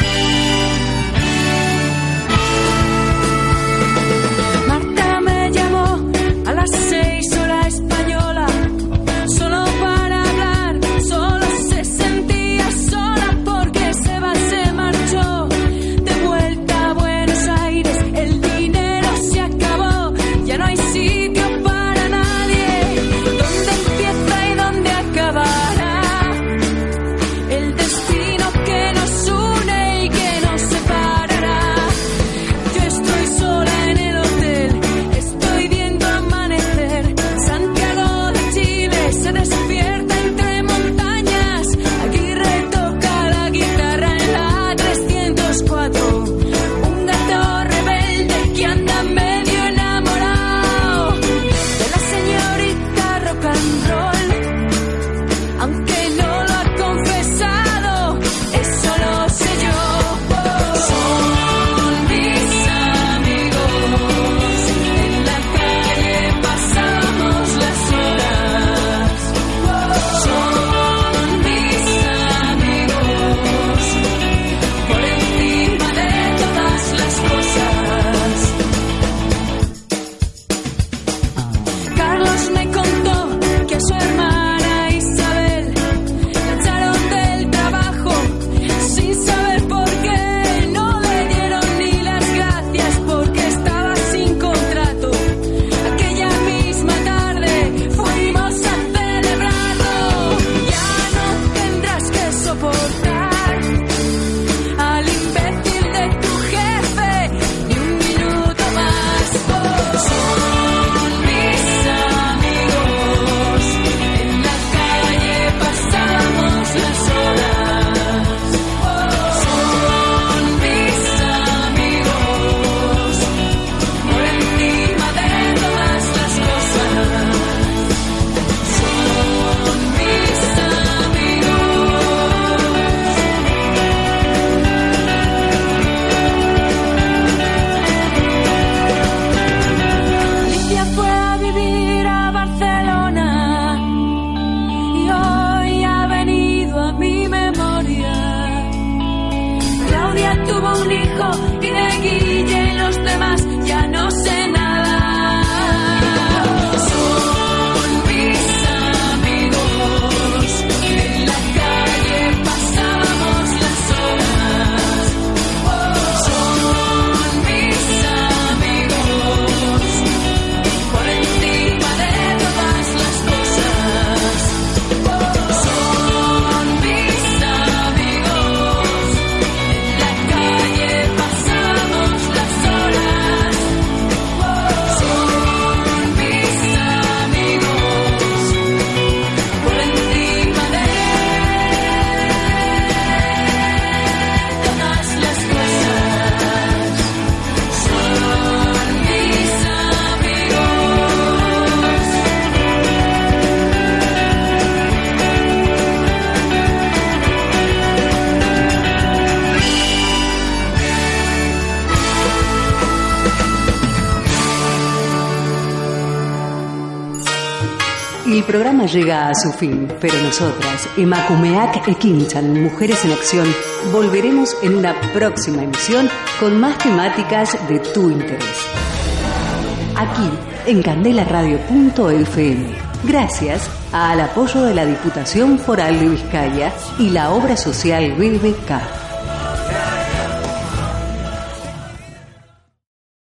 Llega 218.91 219.29
a 219.29 219.35
su 219.35 219.51
fin, 219.51 219.87
pero 219.99 220.15
nosotras, 220.23 220.87
Emakumeak 220.97 221.87
Ekinchan, 221.87 222.63
Mujeres 222.63 223.05
en 223.05 223.11
Acción, 223.11 223.47
volveremos 223.91 224.55
en 224.63 224.75
una 224.75 224.99
próxima 225.13 225.63
emisión 225.63 226.09
con 226.39 226.59
más 226.59 226.77
temáticas 226.79 227.55
de 227.67 227.79
tu 227.79 228.09
interés. 228.09 228.65
Aquí, 229.95 230.29
en 230.65 230.81
candelaradio.fm. 230.81 232.89
Gracias 233.03 233.69
al 233.91 234.21
apoyo 234.21 234.63
de 234.63 234.73
la 234.73 234.85
Diputación 234.85 235.59
Foral 235.59 235.99
de 235.99 236.09
Vizcaya 236.09 236.73
y 236.97 237.09
la 237.09 237.31
obra 237.31 237.55
social 237.55 238.13
BBK. 238.13 238.98